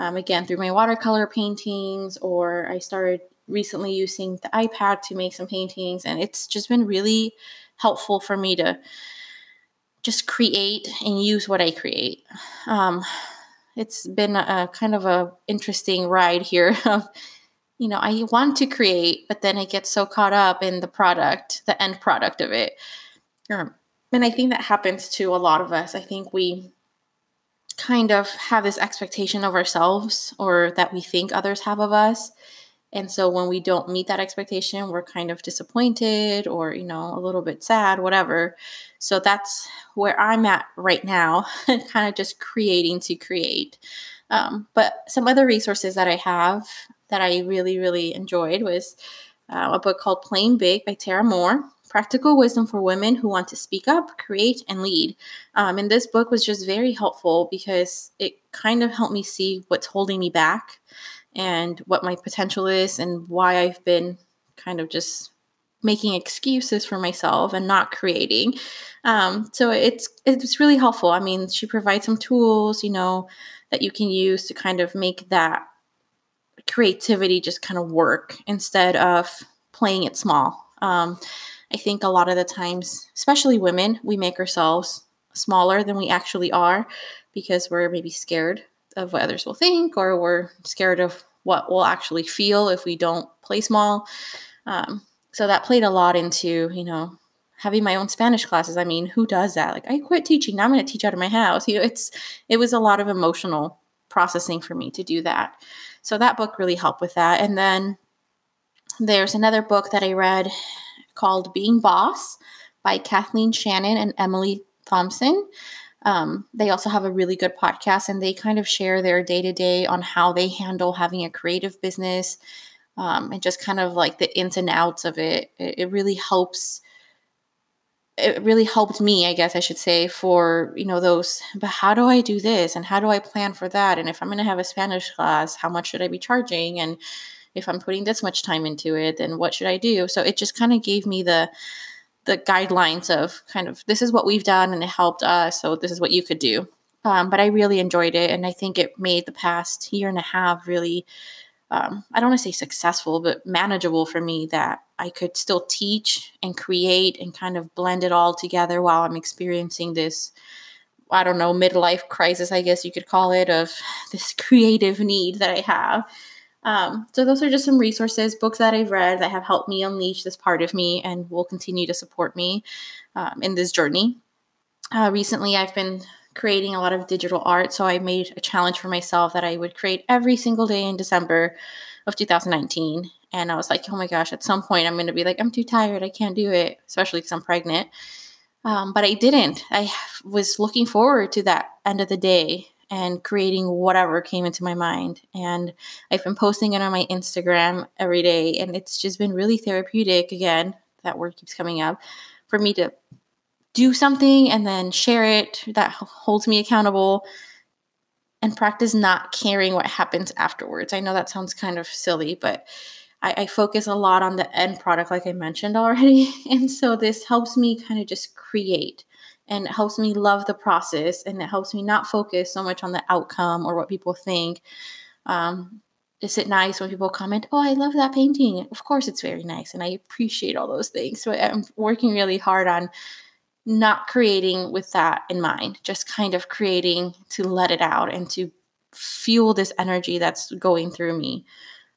Um, 0.00 0.16
again, 0.16 0.46
through 0.46 0.56
my 0.56 0.70
watercolor 0.70 1.26
paintings, 1.26 2.16
or 2.22 2.66
I 2.70 2.78
started 2.78 3.20
recently 3.46 3.92
using 3.92 4.38
the 4.42 4.48
iPad 4.48 5.02
to 5.02 5.14
make 5.14 5.34
some 5.34 5.46
paintings. 5.46 6.06
And 6.06 6.18
it's 6.18 6.46
just 6.46 6.70
been 6.70 6.86
really 6.86 7.34
helpful 7.76 8.18
for 8.18 8.34
me 8.34 8.56
to 8.56 8.78
just 10.02 10.26
create 10.26 10.88
and 11.04 11.22
use 11.22 11.50
what 11.50 11.60
I 11.60 11.70
create. 11.70 12.22
Um, 12.66 13.04
it's 13.76 14.06
been 14.06 14.36
a, 14.36 14.40
a 14.40 14.70
kind 14.72 14.94
of 14.94 15.04
a 15.04 15.32
interesting 15.46 16.06
ride 16.06 16.42
here 16.42 16.74
of 16.86 17.06
you 17.78 17.88
know 17.88 17.98
i 17.98 18.24
want 18.30 18.56
to 18.56 18.66
create 18.66 19.26
but 19.28 19.40
then 19.40 19.56
i 19.56 19.64
get 19.64 19.86
so 19.86 20.04
caught 20.04 20.34
up 20.34 20.62
in 20.62 20.80
the 20.80 20.88
product 20.88 21.62
the 21.66 21.80
end 21.82 21.98
product 22.00 22.40
of 22.40 22.52
it 22.52 22.74
um, 23.48 23.74
and 24.12 24.24
i 24.24 24.28
think 24.28 24.50
that 24.50 24.60
happens 24.60 25.08
to 25.08 25.34
a 25.34 25.38
lot 25.38 25.60
of 25.60 25.72
us 25.72 25.94
i 25.94 26.00
think 26.00 26.32
we 26.32 26.72
kind 27.80 28.12
of 28.12 28.28
have 28.30 28.64
this 28.64 28.78
expectation 28.78 29.42
of 29.42 29.54
ourselves 29.54 30.34
or 30.38 30.72
that 30.76 30.92
we 30.92 31.00
think 31.00 31.32
others 31.32 31.62
have 31.62 31.80
of 31.80 31.92
us. 31.92 32.30
And 32.92 33.10
so 33.10 33.28
when 33.28 33.48
we 33.48 33.60
don't 33.60 33.88
meet 33.88 34.08
that 34.08 34.20
expectation 34.20 34.88
we're 34.88 35.02
kind 35.02 35.30
of 35.30 35.42
disappointed 35.42 36.46
or 36.46 36.74
you 36.74 36.84
know 36.84 37.14
a 37.16 37.20
little 37.20 37.42
bit 37.42 37.62
sad 37.62 38.00
whatever. 38.00 38.56
So 38.98 39.18
that's 39.20 39.68
where 39.94 40.18
i'm 40.20 40.44
at 40.44 40.66
right 40.76 41.04
now 41.04 41.46
kind 41.66 42.08
of 42.08 42.14
just 42.14 42.40
creating 42.40 43.00
to 43.00 43.14
create. 43.14 43.78
Um, 44.28 44.68
but 44.74 44.94
some 45.08 45.26
other 45.26 45.46
resources 45.46 45.94
that 45.94 46.08
i 46.08 46.16
have 46.16 46.66
that 47.08 47.20
i 47.20 47.40
really 47.40 47.78
really 47.78 48.14
enjoyed 48.14 48.62
was 48.62 48.96
uh, 49.48 49.70
a 49.72 49.78
book 49.80 49.98
called 49.98 50.22
playing 50.22 50.58
big 50.58 50.84
by 50.84 50.94
tara 50.94 51.24
mohr 51.24 51.62
practical 51.90 52.38
wisdom 52.38 52.66
for 52.66 52.80
women 52.80 53.16
who 53.16 53.28
want 53.28 53.48
to 53.48 53.56
speak 53.56 53.86
up 53.86 54.16
create 54.16 54.62
and 54.68 54.80
lead 54.80 55.14
um, 55.56 55.76
and 55.76 55.90
this 55.90 56.06
book 56.06 56.30
was 56.30 56.44
just 56.44 56.64
very 56.64 56.92
helpful 56.92 57.48
because 57.50 58.12
it 58.18 58.34
kind 58.52 58.82
of 58.82 58.90
helped 58.90 59.12
me 59.12 59.22
see 59.22 59.62
what's 59.68 59.86
holding 59.86 60.18
me 60.18 60.30
back 60.30 60.80
and 61.34 61.80
what 61.80 62.04
my 62.04 62.16
potential 62.16 62.66
is 62.66 62.98
and 62.98 63.28
why 63.28 63.58
I've 63.58 63.84
been 63.84 64.18
kind 64.56 64.80
of 64.80 64.88
just 64.88 65.30
making 65.82 66.14
excuses 66.14 66.84
for 66.84 66.98
myself 66.98 67.52
and 67.52 67.66
not 67.66 67.90
creating. 67.90 68.54
Um, 69.04 69.48
so 69.52 69.70
it's 69.70 70.08
it's 70.26 70.60
really 70.60 70.76
helpful. 70.76 71.10
I 71.10 71.20
mean, 71.20 71.48
she 71.48 71.66
provides 71.66 72.04
some 72.04 72.18
tools, 72.18 72.84
you 72.84 72.90
know, 72.90 73.28
that 73.70 73.82
you 73.82 73.90
can 73.90 74.10
use 74.10 74.46
to 74.48 74.54
kind 74.54 74.80
of 74.80 74.94
make 74.94 75.28
that 75.30 75.62
creativity 76.70 77.40
just 77.40 77.62
kind 77.62 77.78
of 77.78 77.90
work 77.90 78.36
instead 78.46 78.96
of 78.96 79.30
playing 79.72 80.04
it 80.04 80.16
small. 80.16 80.69
Um, 80.80 81.18
I 81.72 81.76
think 81.76 82.02
a 82.02 82.08
lot 82.08 82.28
of 82.28 82.36
the 82.36 82.44
times, 82.44 83.08
especially 83.14 83.58
women, 83.58 84.00
we 84.02 84.16
make 84.16 84.38
ourselves 84.38 85.04
smaller 85.32 85.84
than 85.84 85.96
we 85.96 86.08
actually 86.08 86.50
are 86.50 86.86
because 87.32 87.70
we're 87.70 87.88
maybe 87.88 88.10
scared 88.10 88.64
of 88.96 89.12
what 89.12 89.22
others 89.22 89.46
will 89.46 89.54
think, 89.54 89.96
or 89.96 90.20
we're 90.20 90.50
scared 90.64 90.98
of 90.98 91.22
what 91.44 91.70
we'll 91.70 91.84
actually 91.84 92.24
feel 92.24 92.68
if 92.68 92.84
we 92.84 92.96
don't 92.96 93.28
play 93.42 93.60
small. 93.60 94.06
Um, 94.66 95.02
so 95.32 95.46
that 95.46 95.64
played 95.64 95.84
a 95.84 95.90
lot 95.90 96.16
into, 96.16 96.70
you 96.72 96.84
know, 96.84 97.16
having 97.56 97.84
my 97.84 97.94
own 97.94 98.08
Spanish 98.08 98.44
classes. 98.46 98.76
I 98.76 98.84
mean, 98.84 99.06
who 99.06 99.26
does 99.26 99.54
that? 99.54 99.74
Like, 99.74 99.88
I 99.88 99.98
quit 100.00 100.24
teaching. 100.24 100.56
Now 100.56 100.64
I'm 100.64 100.72
going 100.72 100.84
to 100.84 100.92
teach 100.92 101.04
out 101.04 101.12
of 101.12 101.20
my 101.20 101.28
house. 101.28 101.68
You 101.68 101.76
know, 101.76 101.84
it's 101.84 102.10
it 102.48 102.56
was 102.56 102.72
a 102.72 102.80
lot 102.80 103.00
of 103.00 103.08
emotional 103.08 103.78
processing 104.08 104.60
for 104.60 104.74
me 104.74 104.90
to 104.90 105.04
do 105.04 105.22
that. 105.22 105.62
So 106.02 106.18
that 106.18 106.36
book 106.36 106.58
really 106.58 106.74
helped 106.74 107.00
with 107.00 107.14
that. 107.14 107.40
And 107.40 107.56
then 107.56 107.96
there's 109.00 109.34
another 109.34 109.62
book 109.62 109.90
that 109.90 110.02
I 110.02 110.12
read 110.12 110.50
called 111.14 111.54
Being 111.54 111.80
Boss 111.80 112.36
by 112.82 112.98
Kathleen 112.98 113.52
Shannon 113.52 113.96
and 113.96 114.14
Emily 114.18 114.64
Thompson. 114.86 115.48
Um, 116.02 116.46
they 116.54 116.70
also 116.70 116.88
have 116.90 117.04
a 117.04 117.10
really 117.10 117.36
good 117.36 117.56
podcast 117.56 118.08
and 118.08 118.22
they 118.22 118.32
kind 118.32 118.58
of 118.58 118.68
share 118.68 119.02
their 119.02 119.22
day 119.22 119.42
to 119.42 119.52
day 119.52 119.86
on 119.86 120.02
how 120.02 120.32
they 120.32 120.48
handle 120.48 120.94
having 120.94 121.24
a 121.24 121.30
creative 121.30 121.80
business 121.82 122.38
um, 122.96 123.32
and 123.32 123.42
just 123.42 123.62
kind 123.62 123.80
of 123.80 123.94
like 123.94 124.18
the 124.18 124.38
ins 124.38 124.56
and 124.56 124.68
outs 124.68 125.04
of 125.04 125.18
it. 125.18 125.50
It, 125.58 125.74
it 125.78 125.90
really 125.90 126.14
helps. 126.14 126.80
It 128.18 128.42
really 128.42 128.64
helped 128.64 129.00
me, 129.00 129.26
I 129.26 129.32
guess 129.32 129.56
I 129.56 129.60
should 129.60 129.78
say, 129.78 130.06
for 130.08 130.74
you 130.76 130.84
know 130.84 131.00
those. 131.00 131.40
But 131.54 131.68
how 131.68 131.94
do 131.94 132.06
I 132.06 132.20
do 132.20 132.38
this, 132.38 132.76
and 132.76 132.84
how 132.84 133.00
do 133.00 133.08
I 133.08 133.18
plan 133.18 133.54
for 133.54 133.68
that? 133.70 133.98
And 133.98 134.08
if 134.10 134.20
I'm 134.20 134.28
going 134.28 134.38
to 134.38 134.44
have 134.44 134.58
a 134.58 134.64
Spanish 134.64 135.10
class, 135.12 135.56
how 135.56 135.70
much 135.70 135.88
should 135.88 136.02
I 136.02 136.08
be 136.08 136.18
charging? 136.18 136.80
And 136.80 136.98
if 137.54 137.68
I'm 137.68 137.80
putting 137.80 138.04
this 138.04 138.22
much 138.22 138.42
time 138.42 138.66
into 138.66 138.96
it, 138.96 139.16
then 139.16 139.38
what 139.38 139.54
should 139.54 139.66
I 139.66 139.76
do? 139.76 140.08
So 140.08 140.22
it 140.22 140.36
just 140.36 140.56
kind 140.56 140.72
of 140.72 140.82
gave 140.82 141.06
me 141.06 141.22
the 141.22 141.50
the 142.26 142.38
guidelines 142.38 143.08
of 143.08 143.42
kind 143.50 143.66
of 143.66 143.82
this 143.86 144.02
is 144.02 144.12
what 144.12 144.26
we've 144.26 144.44
done 144.44 144.72
and 144.72 144.82
it 144.82 144.88
helped 144.88 145.22
us, 145.22 145.60
so 145.60 145.76
this 145.76 145.90
is 145.90 146.00
what 146.00 146.10
you 146.10 146.22
could 146.22 146.38
do. 146.38 146.68
Um, 147.04 147.30
but 147.30 147.40
I 147.40 147.46
really 147.46 147.78
enjoyed 147.80 148.14
it, 148.14 148.30
and 148.30 148.46
I 148.46 148.52
think 148.52 148.78
it 148.78 148.98
made 148.98 149.26
the 149.26 149.32
past 149.32 149.92
year 149.92 150.08
and 150.08 150.18
a 150.18 150.22
half 150.22 150.66
really. 150.66 151.06
Um, 151.72 152.04
I 152.12 152.18
don't 152.18 152.30
want 152.30 152.40
to 152.40 152.42
say 152.42 152.50
successful, 152.50 153.20
but 153.20 153.46
manageable 153.46 154.04
for 154.04 154.20
me 154.20 154.48
that 154.50 154.80
I 154.98 155.08
could 155.08 155.36
still 155.36 155.60
teach 155.60 156.32
and 156.42 156.56
create 156.56 157.16
and 157.20 157.32
kind 157.32 157.56
of 157.56 157.72
blend 157.76 158.02
it 158.02 158.10
all 158.10 158.34
together 158.34 158.82
while 158.82 159.02
I'm 159.02 159.14
experiencing 159.14 159.94
this, 159.94 160.32
I 161.12 161.22
don't 161.22 161.38
know, 161.38 161.54
midlife 161.54 162.08
crisis, 162.08 162.50
I 162.50 162.62
guess 162.62 162.84
you 162.84 162.90
could 162.90 163.06
call 163.06 163.30
it, 163.30 163.48
of 163.48 163.70
this 164.12 164.34
creative 164.34 164.98
need 164.98 165.36
that 165.36 165.50
I 165.50 165.60
have. 165.60 166.04
Um, 166.62 167.06
so 167.12 167.24
those 167.24 167.42
are 167.42 167.50
just 167.50 167.64
some 167.64 167.78
resources, 167.78 168.34
books 168.34 168.58
that 168.58 168.74
I've 168.74 168.90
read 168.90 169.20
that 169.20 169.30
have 169.30 169.44
helped 169.44 169.68
me 169.68 169.82
unleash 169.82 170.22
this 170.22 170.36
part 170.36 170.62
of 170.62 170.74
me 170.74 171.02
and 171.02 171.30
will 171.30 171.44
continue 171.44 171.86
to 171.86 171.94
support 171.94 172.36
me 172.36 172.64
um, 173.16 173.42
in 173.42 173.54
this 173.54 173.72
journey. 173.72 174.18
Uh, 174.92 175.10
recently, 175.12 175.56
I've 175.56 175.74
been 175.74 176.02
creating 176.34 176.74
a 176.74 176.80
lot 176.80 176.92
of 176.92 177.06
digital 177.06 177.42
art, 177.44 177.72
so 177.72 177.86
I 177.86 177.98
made 177.98 178.32
a 178.36 178.40
challenge 178.40 178.78
for 178.78 178.88
myself 178.88 179.32
that 179.32 179.44
I 179.44 179.56
would 179.56 179.74
create 179.74 180.04
every 180.08 180.36
single 180.36 180.66
day 180.66 180.84
in 180.84 180.96
December 180.96 181.56
of 182.06 182.16
2019. 182.16 183.10
And 183.32 183.52
I 183.52 183.56
was 183.56 183.70
like, 183.70 183.84
oh 183.88 183.96
my 183.96 184.06
gosh, 184.06 184.32
at 184.32 184.42
some 184.42 184.62
point 184.62 184.86
I'm 184.86 184.94
going 184.94 185.06
to 185.06 185.12
be 185.12 185.24
like, 185.24 185.36
I'm 185.40 185.50
too 185.50 185.64
tired, 185.64 186.02
I 186.02 186.08
can't 186.08 186.34
do 186.34 186.50
it, 186.50 186.78
especially 186.86 187.20
because 187.20 187.32
I'm 187.32 187.42
pregnant. 187.42 187.88
Um, 188.64 188.92
but 188.92 189.04
I 189.04 189.14
didn't. 189.14 189.64
I 189.70 189.90
was 190.24 190.58
looking 190.58 190.84
forward 190.84 191.32
to 191.32 191.42
that 191.44 191.70
end 191.86 192.00
of 192.00 192.08
the 192.08 192.16
day 192.16 192.68
and 192.90 193.22
creating 193.22 193.68
whatever 193.68 194.20
came 194.20 194.44
into 194.44 194.64
my 194.64 194.74
mind. 194.74 195.20
And 195.34 195.72
I've 196.10 196.24
been 196.24 196.34
posting 196.34 196.72
it 196.72 196.82
on 196.82 196.92
my 196.92 197.06
Instagram 197.10 197.86
every 197.98 198.22
day, 198.22 198.54
and 198.54 198.74
it's 198.74 199.00
just 199.00 199.18
been 199.18 199.32
really 199.32 199.56
therapeutic. 199.56 200.32
Again, 200.32 200.74
that 201.04 201.18
word 201.18 201.36
keeps 201.36 201.54
coming 201.54 201.80
up 201.80 202.00
for 202.48 202.58
me 202.58 202.74
to 202.74 202.92
do 203.72 203.94
something 203.94 204.50
and 204.50 204.66
then 204.66 204.90
share 204.90 205.24
it 205.24 205.62
that 205.68 205.92
holds 205.92 206.48
me 206.48 206.58
accountable 206.58 207.24
and 208.42 208.56
practice 208.56 208.94
not 208.94 209.32
caring 209.32 209.74
what 209.74 209.86
happens 209.86 210.32
afterwards. 210.36 210.92
I 210.92 211.00
know 211.00 211.14
that 211.14 211.28
sounds 211.28 211.54
kind 211.54 211.78
of 211.78 211.86
silly, 211.86 212.36
but 212.40 212.66
I, 213.22 213.34
I, 213.36 213.46
focus 213.46 213.86
a 213.86 213.94
lot 213.94 214.22
on 214.22 214.36
the 214.36 214.56
end 214.56 214.80
product, 214.80 215.10
like 215.10 215.26
I 215.26 215.32
mentioned 215.32 215.76
already. 215.76 216.32
And 216.50 216.70
so 216.70 216.96
this 216.96 217.24
helps 217.24 217.56
me 217.56 217.78
kind 217.78 218.00
of 218.00 218.06
just 218.06 218.34
create 218.34 219.04
and 219.50 219.66
it 219.66 219.72
helps 219.72 219.98
me 219.98 220.14
love 220.14 220.46
the 220.46 220.54
process 220.54 221.22
and 221.24 221.42
it 221.42 221.48
helps 221.48 221.74
me 221.74 221.82
not 221.82 222.06
focus 222.06 222.52
so 222.52 222.62
much 222.62 222.82
on 222.82 222.92
the 222.92 223.02
outcome 223.10 223.66
or 223.66 223.76
what 223.76 223.88
people 223.88 224.14
think. 224.14 224.62
Um, 225.26 225.82
is 226.22 226.38
it 226.38 226.48
nice 226.48 226.80
when 226.80 226.90
people 226.90 227.08
comment, 227.08 227.46
Oh, 227.50 227.58
I 227.62 227.72
love 227.72 227.94
that 227.94 228.14
painting? 228.14 228.66
Of 228.70 228.84
course, 228.84 229.08
it's 229.08 229.22
very 229.22 229.42
nice. 229.42 229.74
And 229.74 229.82
I 229.82 229.88
appreciate 229.88 230.56
all 230.56 230.68
those 230.68 230.88
things. 230.88 231.20
So 231.20 231.32
I'm 231.32 231.64
working 231.76 232.12
really 232.12 232.38
hard 232.38 232.68
on 232.68 232.88
not 233.66 234.06
creating 234.06 234.72
with 234.72 234.90
that 234.92 235.22
in 235.28 235.40
mind, 235.40 235.80
just 235.82 236.08
kind 236.08 236.34
of 236.34 236.48
creating 236.48 237.14
to 237.30 237.44
let 237.44 237.70
it 237.70 237.80
out 237.80 238.12
and 238.12 238.30
to 238.30 238.50
fuel 238.94 239.54
this 239.54 239.72
energy 239.78 240.18
that's 240.18 240.52
going 240.52 240.90
through 240.90 241.18
me. 241.18 241.44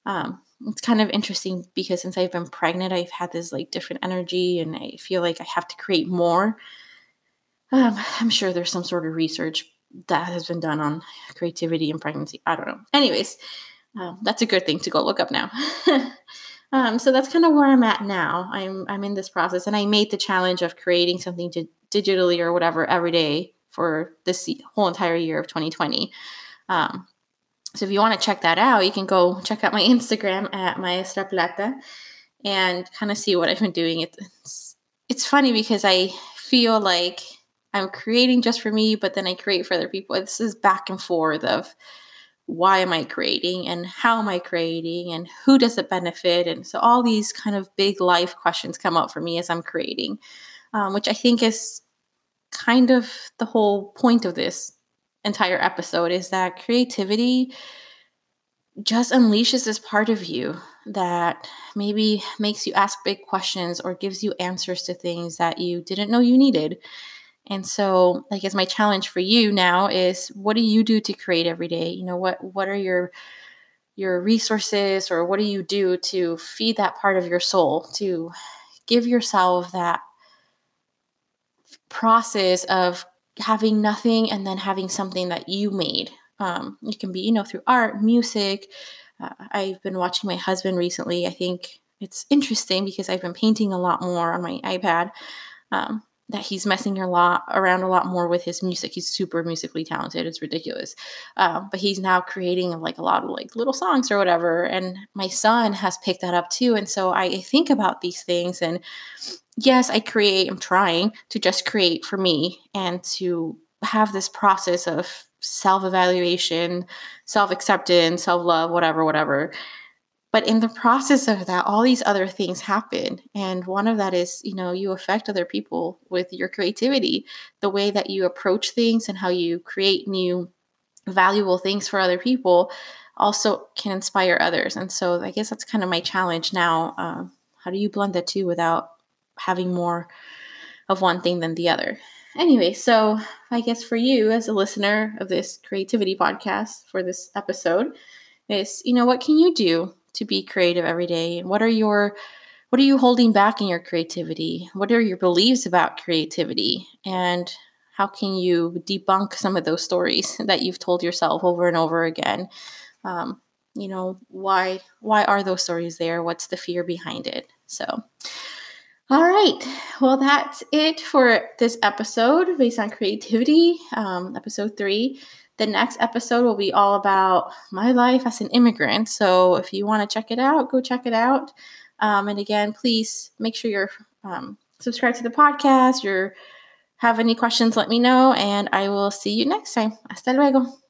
Um, 0.05 0.41
it's 0.67 0.81
kind 0.81 1.01
of 1.01 1.09
interesting 1.09 1.65
because 1.73 2.01
since 2.01 2.17
I've 2.17 2.31
been 2.31 2.47
pregnant, 2.47 2.93
I've 2.93 3.11
had 3.11 3.31
this 3.31 3.51
like 3.51 3.71
different 3.71 4.03
energy 4.03 4.59
and 4.59 4.75
I 4.75 4.97
feel 4.99 5.21
like 5.21 5.41
I 5.41 5.45
have 5.55 5.67
to 5.67 5.75
create 5.77 6.07
more. 6.07 6.57
Um, 7.73 7.97
I'm 8.21 8.29
sure 8.29 8.53
there's 8.53 8.71
some 8.71 8.85
sort 8.85 9.05
of 9.05 9.13
research 9.13 9.65
that 10.07 10.27
has 10.27 10.47
been 10.47 10.61
done 10.61 10.79
on 10.79 11.01
creativity 11.35 11.91
and 11.91 11.99
pregnancy. 11.99 12.41
I 12.45 12.55
don't 12.55 12.67
know. 12.67 12.79
Anyways, 12.93 13.37
um, 13.99 14.19
that's 14.23 14.41
a 14.41 14.45
good 14.45 14.65
thing 14.65 14.79
to 14.79 14.89
go 14.89 15.03
look 15.03 15.19
up 15.19 15.31
now. 15.31 15.51
Um, 16.73 16.97
so 16.97 17.11
that's 17.11 17.31
kind 17.31 17.45
of 17.45 17.53
where 17.53 17.69
I'm 17.69 17.83
at 17.83 18.03
now. 18.03 18.49
I'm 18.51 18.85
I'm 18.89 19.03
in 19.03 19.13
this 19.13 19.29
process, 19.29 19.67
and 19.67 19.75
I 19.75 19.85
made 19.85 20.09
the 20.09 20.17
challenge 20.17 20.63
of 20.63 20.75
creating 20.75 21.19
something 21.19 21.51
digitally 21.91 22.39
or 22.39 22.51
whatever 22.51 22.89
every 22.89 23.11
day 23.11 23.53
for 23.69 24.13
this 24.25 24.49
whole 24.73 24.87
entire 24.87 25.15
year 25.15 25.39
of 25.39 25.45
2020. 25.45 26.11
Um, 26.69 27.07
so 27.75 27.85
if 27.85 27.91
you 27.91 27.99
want 27.99 28.19
to 28.19 28.25
check 28.25 28.41
that 28.41 28.57
out, 28.57 28.85
you 28.85 28.91
can 28.91 29.05
go 29.05 29.39
check 29.41 29.63
out 29.63 29.71
my 29.71 29.81
Instagram 29.83 30.53
at 30.53 30.79
Maestra 30.79 31.25
Plata 31.25 31.75
and 32.43 32.89
kind 32.93 33.11
of 33.11 33.19
see 33.19 33.35
what 33.35 33.49
I've 33.49 33.59
been 33.59 33.71
doing. 33.71 34.01
It's 34.01 34.75
it's 35.09 35.27
funny 35.27 35.53
because 35.53 35.85
I 35.85 36.09
feel 36.35 36.79
like 36.79 37.19
I'm 37.73 37.89
creating 37.89 38.41
just 38.41 38.61
for 38.61 38.71
me, 38.71 38.95
but 38.95 39.13
then 39.13 39.27
I 39.27 39.33
create 39.33 39.65
for 39.65 39.73
other 39.73 39.87
people. 39.87 40.15
This 40.15 40.39
is 40.39 40.55
back 40.55 40.89
and 40.89 41.01
forth 41.01 41.43
of 41.43 41.75
why 42.45 42.79
am 42.79 42.91
I 42.91 43.03
creating 43.05 43.67
and 43.67 43.85
how 43.85 44.19
am 44.19 44.27
I 44.27 44.39
creating 44.39 45.13
and 45.13 45.27
who 45.45 45.57
does 45.57 45.77
it 45.77 45.89
benefit? 45.89 46.45
And 46.47 46.67
so 46.67 46.79
all 46.79 47.01
these 47.01 47.31
kind 47.31 47.55
of 47.55 47.73
big 47.77 48.01
life 48.01 48.35
questions 48.35 48.77
come 48.77 48.97
up 48.97 49.11
for 49.11 49.21
me 49.21 49.39
as 49.39 49.49
I'm 49.49 49.63
creating, 49.63 50.19
um, 50.73 50.93
which 50.93 51.07
I 51.07 51.13
think 51.13 51.41
is 51.41 51.81
kind 52.51 52.91
of 52.91 53.11
the 53.39 53.45
whole 53.45 53.91
point 53.93 54.25
of 54.25 54.35
this 54.35 54.73
entire 55.23 55.57
episode 55.61 56.11
is 56.11 56.29
that 56.29 56.63
creativity 56.63 57.53
just 58.81 59.13
unleashes 59.13 59.65
this 59.65 59.79
part 59.79 60.09
of 60.09 60.25
you 60.25 60.55
that 60.85 61.47
maybe 61.75 62.23
makes 62.39 62.67
you 62.67 62.73
ask 62.73 62.97
big 63.05 63.21
questions 63.27 63.79
or 63.79 63.93
gives 63.93 64.23
you 64.23 64.33
answers 64.39 64.83
to 64.83 64.93
things 64.93 65.37
that 65.37 65.59
you 65.59 65.81
didn't 65.81 66.09
know 66.09 66.19
you 66.19 66.37
needed. 66.37 66.77
And 67.47 67.65
so, 67.67 68.25
I 68.31 68.39
guess 68.39 68.53
my 68.53 68.65
challenge 68.65 69.09
for 69.09 69.19
you 69.19 69.51
now 69.51 69.87
is 69.87 70.29
what 70.29 70.55
do 70.55 70.61
you 70.61 70.83
do 70.83 71.01
to 71.01 71.13
create 71.13 71.45
every 71.45 71.67
day? 71.67 71.89
You 71.89 72.05
know, 72.05 72.15
what 72.17 72.43
what 72.43 72.69
are 72.69 72.75
your 72.75 73.11
your 73.95 74.21
resources 74.21 75.11
or 75.11 75.25
what 75.25 75.39
do 75.39 75.45
you 75.45 75.61
do 75.61 75.97
to 75.97 76.37
feed 76.37 76.77
that 76.77 76.95
part 76.97 77.17
of 77.17 77.27
your 77.27 77.39
soul, 77.39 77.87
to 77.95 78.31
give 78.87 79.05
yourself 79.05 79.71
that 79.71 79.99
process 81.89 82.63
of 82.65 83.05
having 83.39 83.81
nothing 83.81 84.31
and 84.31 84.45
then 84.45 84.57
having 84.57 84.89
something 84.89 85.29
that 85.29 85.49
you 85.49 85.71
made. 85.71 86.11
Um, 86.39 86.77
it 86.83 86.99
can 86.99 87.11
be, 87.11 87.21
you 87.21 87.31
know, 87.31 87.43
through 87.43 87.61
art, 87.67 88.01
music. 88.01 88.67
Uh, 89.19 89.29
I've 89.51 89.81
been 89.81 89.97
watching 89.97 90.27
my 90.27 90.35
husband 90.35 90.77
recently. 90.77 91.25
I 91.25 91.29
think 91.29 91.79
it's 91.99 92.25
interesting 92.29 92.85
because 92.85 93.09
I've 93.09 93.21
been 93.21 93.33
painting 93.33 93.71
a 93.71 93.79
lot 93.79 94.01
more 94.01 94.33
on 94.33 94.41
my 94.41 94.59
iPad. 94.63 95.11
Um, 95.71 96.03
that 96.33 96.41
he's 96.41 96.65
messing 96.65 96.99
a 96.99 97.07
lot 97.07 97.43
around 97.51 97.83
a 97.83 97.87
lot 97.87 98.07
more 98.07 98.27
with 98.27 98.43
his 98.43 98.63
music. 98.63 98.91
He's 98.91 99.07
super 99.07 99.43
musically 99.43 99.85
talented. 99.85 100.25
It's 100.25 100.41
ridiculous. 100.41 100.95
Um, 101.37 101.69
but 101.71 101.79
he's 101.79 101.99
now 101.99 102.21
creating 102.21 102.71
like 102.71 102.97
a 102.97 103.03
lot 103.03 103.23
of 103.23 103.29
like 103.29 103.55
little 103.55 103.71
songs 103.71 104.11
or 104.11 104.17
whatever. 104.17 104.63
And 104.63 104.97
my 105.13 105.27
son 105.27 105.73
has 105.73 105.97
picked 105.99 106.21
that 106.21 106.33
up 106.33 106.49
too. 106.49 106.75
And 106.75 106.89
so 106.89 107.13
I 107.13 107.39
think 107.41 107.69
about 107.69 108.01
these 108.01 108.23
things 108.23 108.61
and 108.63 108.79
yes, 109.57 109.91
I 109.91 109.99
create, 109.99 110.49
I'm 110.49 110.57
trying 110.57 111.13
to 111.29 111.39
just 111.39 111.65
create 111.65 112.03
for 112.03 112.17
me 112.17 112.59
and 112.73 113.01
to 113.03 113.55
have 113.83 114.11
this 114.11 114.27
process 114.27 114.87
of 114.87 115.27
self 115.39 115.83
evaluation, 115.83 116.87
self 117.25 117.51
acceptance, 117.51 118.23
self 118.23 118.43
love, 118.43 118.71
whatever, 118.71 119.05
whatever. 119.05 119.53
But 120.33 120.47
in 120.47 120.61
the 120.61 120.69
process 120.69 121.27
of 121.27 121.45
that, 121.45 121.67
all 121.67 121.83
these 121.83 122.01
other 122.07 122.25
things 122.27 122.61
happen. 122.61 123.21
And 123.35 123.67
one 123.67 123.87
of 123.87 123.97
that 123.97 124.15
is, 124.15 124.41
you 124.43 124.55
know, 124.55 124.71
you 124.71 124.91
affect 124.91 125.29
other 125.29 125.45
people 125.45 125.99
with 126.09 126.33
your 126.33 126.49
creativity, 126.49 127.27
the 127.61 127.69
way 127.69 127.91
that 127.91 128.09
you 128.09 128.25
approach 128.25 128.71
things 128.71 129.07
and 129.07 129.19
how 129.19 129.29
you 129.29 129.59
create 129.59 130.07
new 130.07 130.49
valuable 131.07 131.59
things 131.59 131.87
for 131.87 131.99
other 131.99 132.17
people 132.17 132.71
also 133.15 133.67
can 133.75 133.91
inspire 133.91 134.39
others. 134.41 134.75
And 134.75 134.91
so 134.91 135.21
I 135.21 135.29
guess 135.29 135.51
that's 135.51 135.63
kind 135.63 135.83
of 135.83 135.89
my 135.91 135.99
challenge 135.99 136.51
now. 136.51 136.95
Uh, 136.97 137.25
how 137.63 137.69
do 137.69 137.77
you 137.77 137.89
blend 137.89 138.13
the 138.13 138.23
two 138.23 138.47
without 138.47 138.89
having 139.37 139.71
more 139.71 140.07
of 140.89 140.99
one 140.99 141.21
thing 141.21 141.41
than 141.41 141.53
the 141.53 141.69
other? 141.69 141.99
Anyway, 142.35 142.73
so 142.73 143.19
I 143.51 143.61
guess 143.61 143.83
for 143.83 143.97
you 143.97 144.31
as 144.31 144.47
a 144.47 144.53
listener 144.53 145.15
of 145.19 145.29
this 145.29 145.59
creativity 145.63 146.17
podcast 146.19 146.87
for 146.89 147.03
this 147.03 147.29
episode, 147.35 147.95
is 148.49 148.81
you 148.83 148.93
know 148.93 149.05
what 149.05 149.21
can 149.21 149.37
you 149.37 149.53
do 149.53 149.93
to 150.13 150.25
be 150.25 150.43
creative 150.43 150.85
every 150.85 151.07
day? 151.07 151.39
And 151.39 151.49
what 151.49 151.61
are 151.61 151.67
your 151.67 152.15
what 152.69 152.79
are 152.79 152.85
you 152.85 152.97
holding 152.97 153.31
back 153.31 153.61
in 153.61 153.67
your 153.67 153.79
creativity? 153.79 154.67
What 154.73 154.91
are 154.91 154.99
your 154.99 155.17
beliefs 155.17 155.67
about 155.67 156.01
creativity? 156.03 156.87
And 157.05 157.53
how 157.95 158.07
can 158.07 158.33
you 158.33 158.81
debunk 158.87 159.35
some 159.35 159.55
of 159.55 159.63
those 159.63 159.83
stories 159.83 160.37
that 160.45 160.63
you've 160.63 160.79
told 160.79 161.03
yourself 161.03 161.43
over 161.43 161.67
and 161.67 161.77
over 161.77 162.03
again? 162.03 162.49
Um, 163.03 163.41
you 163.75 163.87
know 163.87 164.19
why 164.27 164.79
why 165.01 165.23
are 165.25 165.43
those 165.43 165.63
stories 165.63 165.97
there? 165.97 166.23
What's 166.23 166.47
the 166.47 166.57
fear 166.57 166.83
behind 166.83 167.27
it? 167.27 167.47
So 167.67 167.85
all 169.09 169.23
right. 169.23 169.59
Well 170.01 170.17
that's 170.17 170.63
it 170.71 170.99
for 170.99 171.49
this 171.59 171.77
episode 171.83 172.57
based 172.57 172.79
on 172.79 172.89
creativity 172.89 173.77
um, 173.95 174.35
episode 174.35 174.77
three 174.77 175.19
the 175.57 175.67
next 175.67 175.97
episode 175.99 176.43
will 176.43 176.55
be 176.55 176.73
all 176.73 176.95
about 176.95 177.51
my 177.71 177.91
life 177.91 178.25
as 178.25 178.41
an 178.41 178.49
immigrant. 178.49 179.07
So 179.09 179.55
if 179.55 179.71
you 179.73 179.85
want 179.85 180.07
to 180.07 180.13
check 180.13 180.31
it 180.31 180.39
out, 180.39 180.71
go 180.71 180.81
check 180.81 181.05
it 181.05 181.13
out. 181.13 181.51
Um, 181.99 182.27
and 182.27 182.39
again, 182.39 182.73
please 182.73 183.31
make 183.39 183.55
sure 183.55 183.69
you're 183.69 183.91
um, 184.23 184.57
subscribed 184.79 185.17
to 185.17 185.23
the 185.23 185.29
podcast. 185.29 186.03
You're 186.03 186.33
have 186.97 187.19
any 187.19 187.35
questions, 187.35 187.75
let 187.75 187.89
me 187.89 187.99
know, 187.99 188.31
and 188.33 188.69
I 188.71 188.87
will 188.87 189.11
see 189.11 189.33
you 189.33 189.45
next 189.45 189.73
time. 189.73 189.97
Hasta 190.09 190.31
luego. 190.31 190.82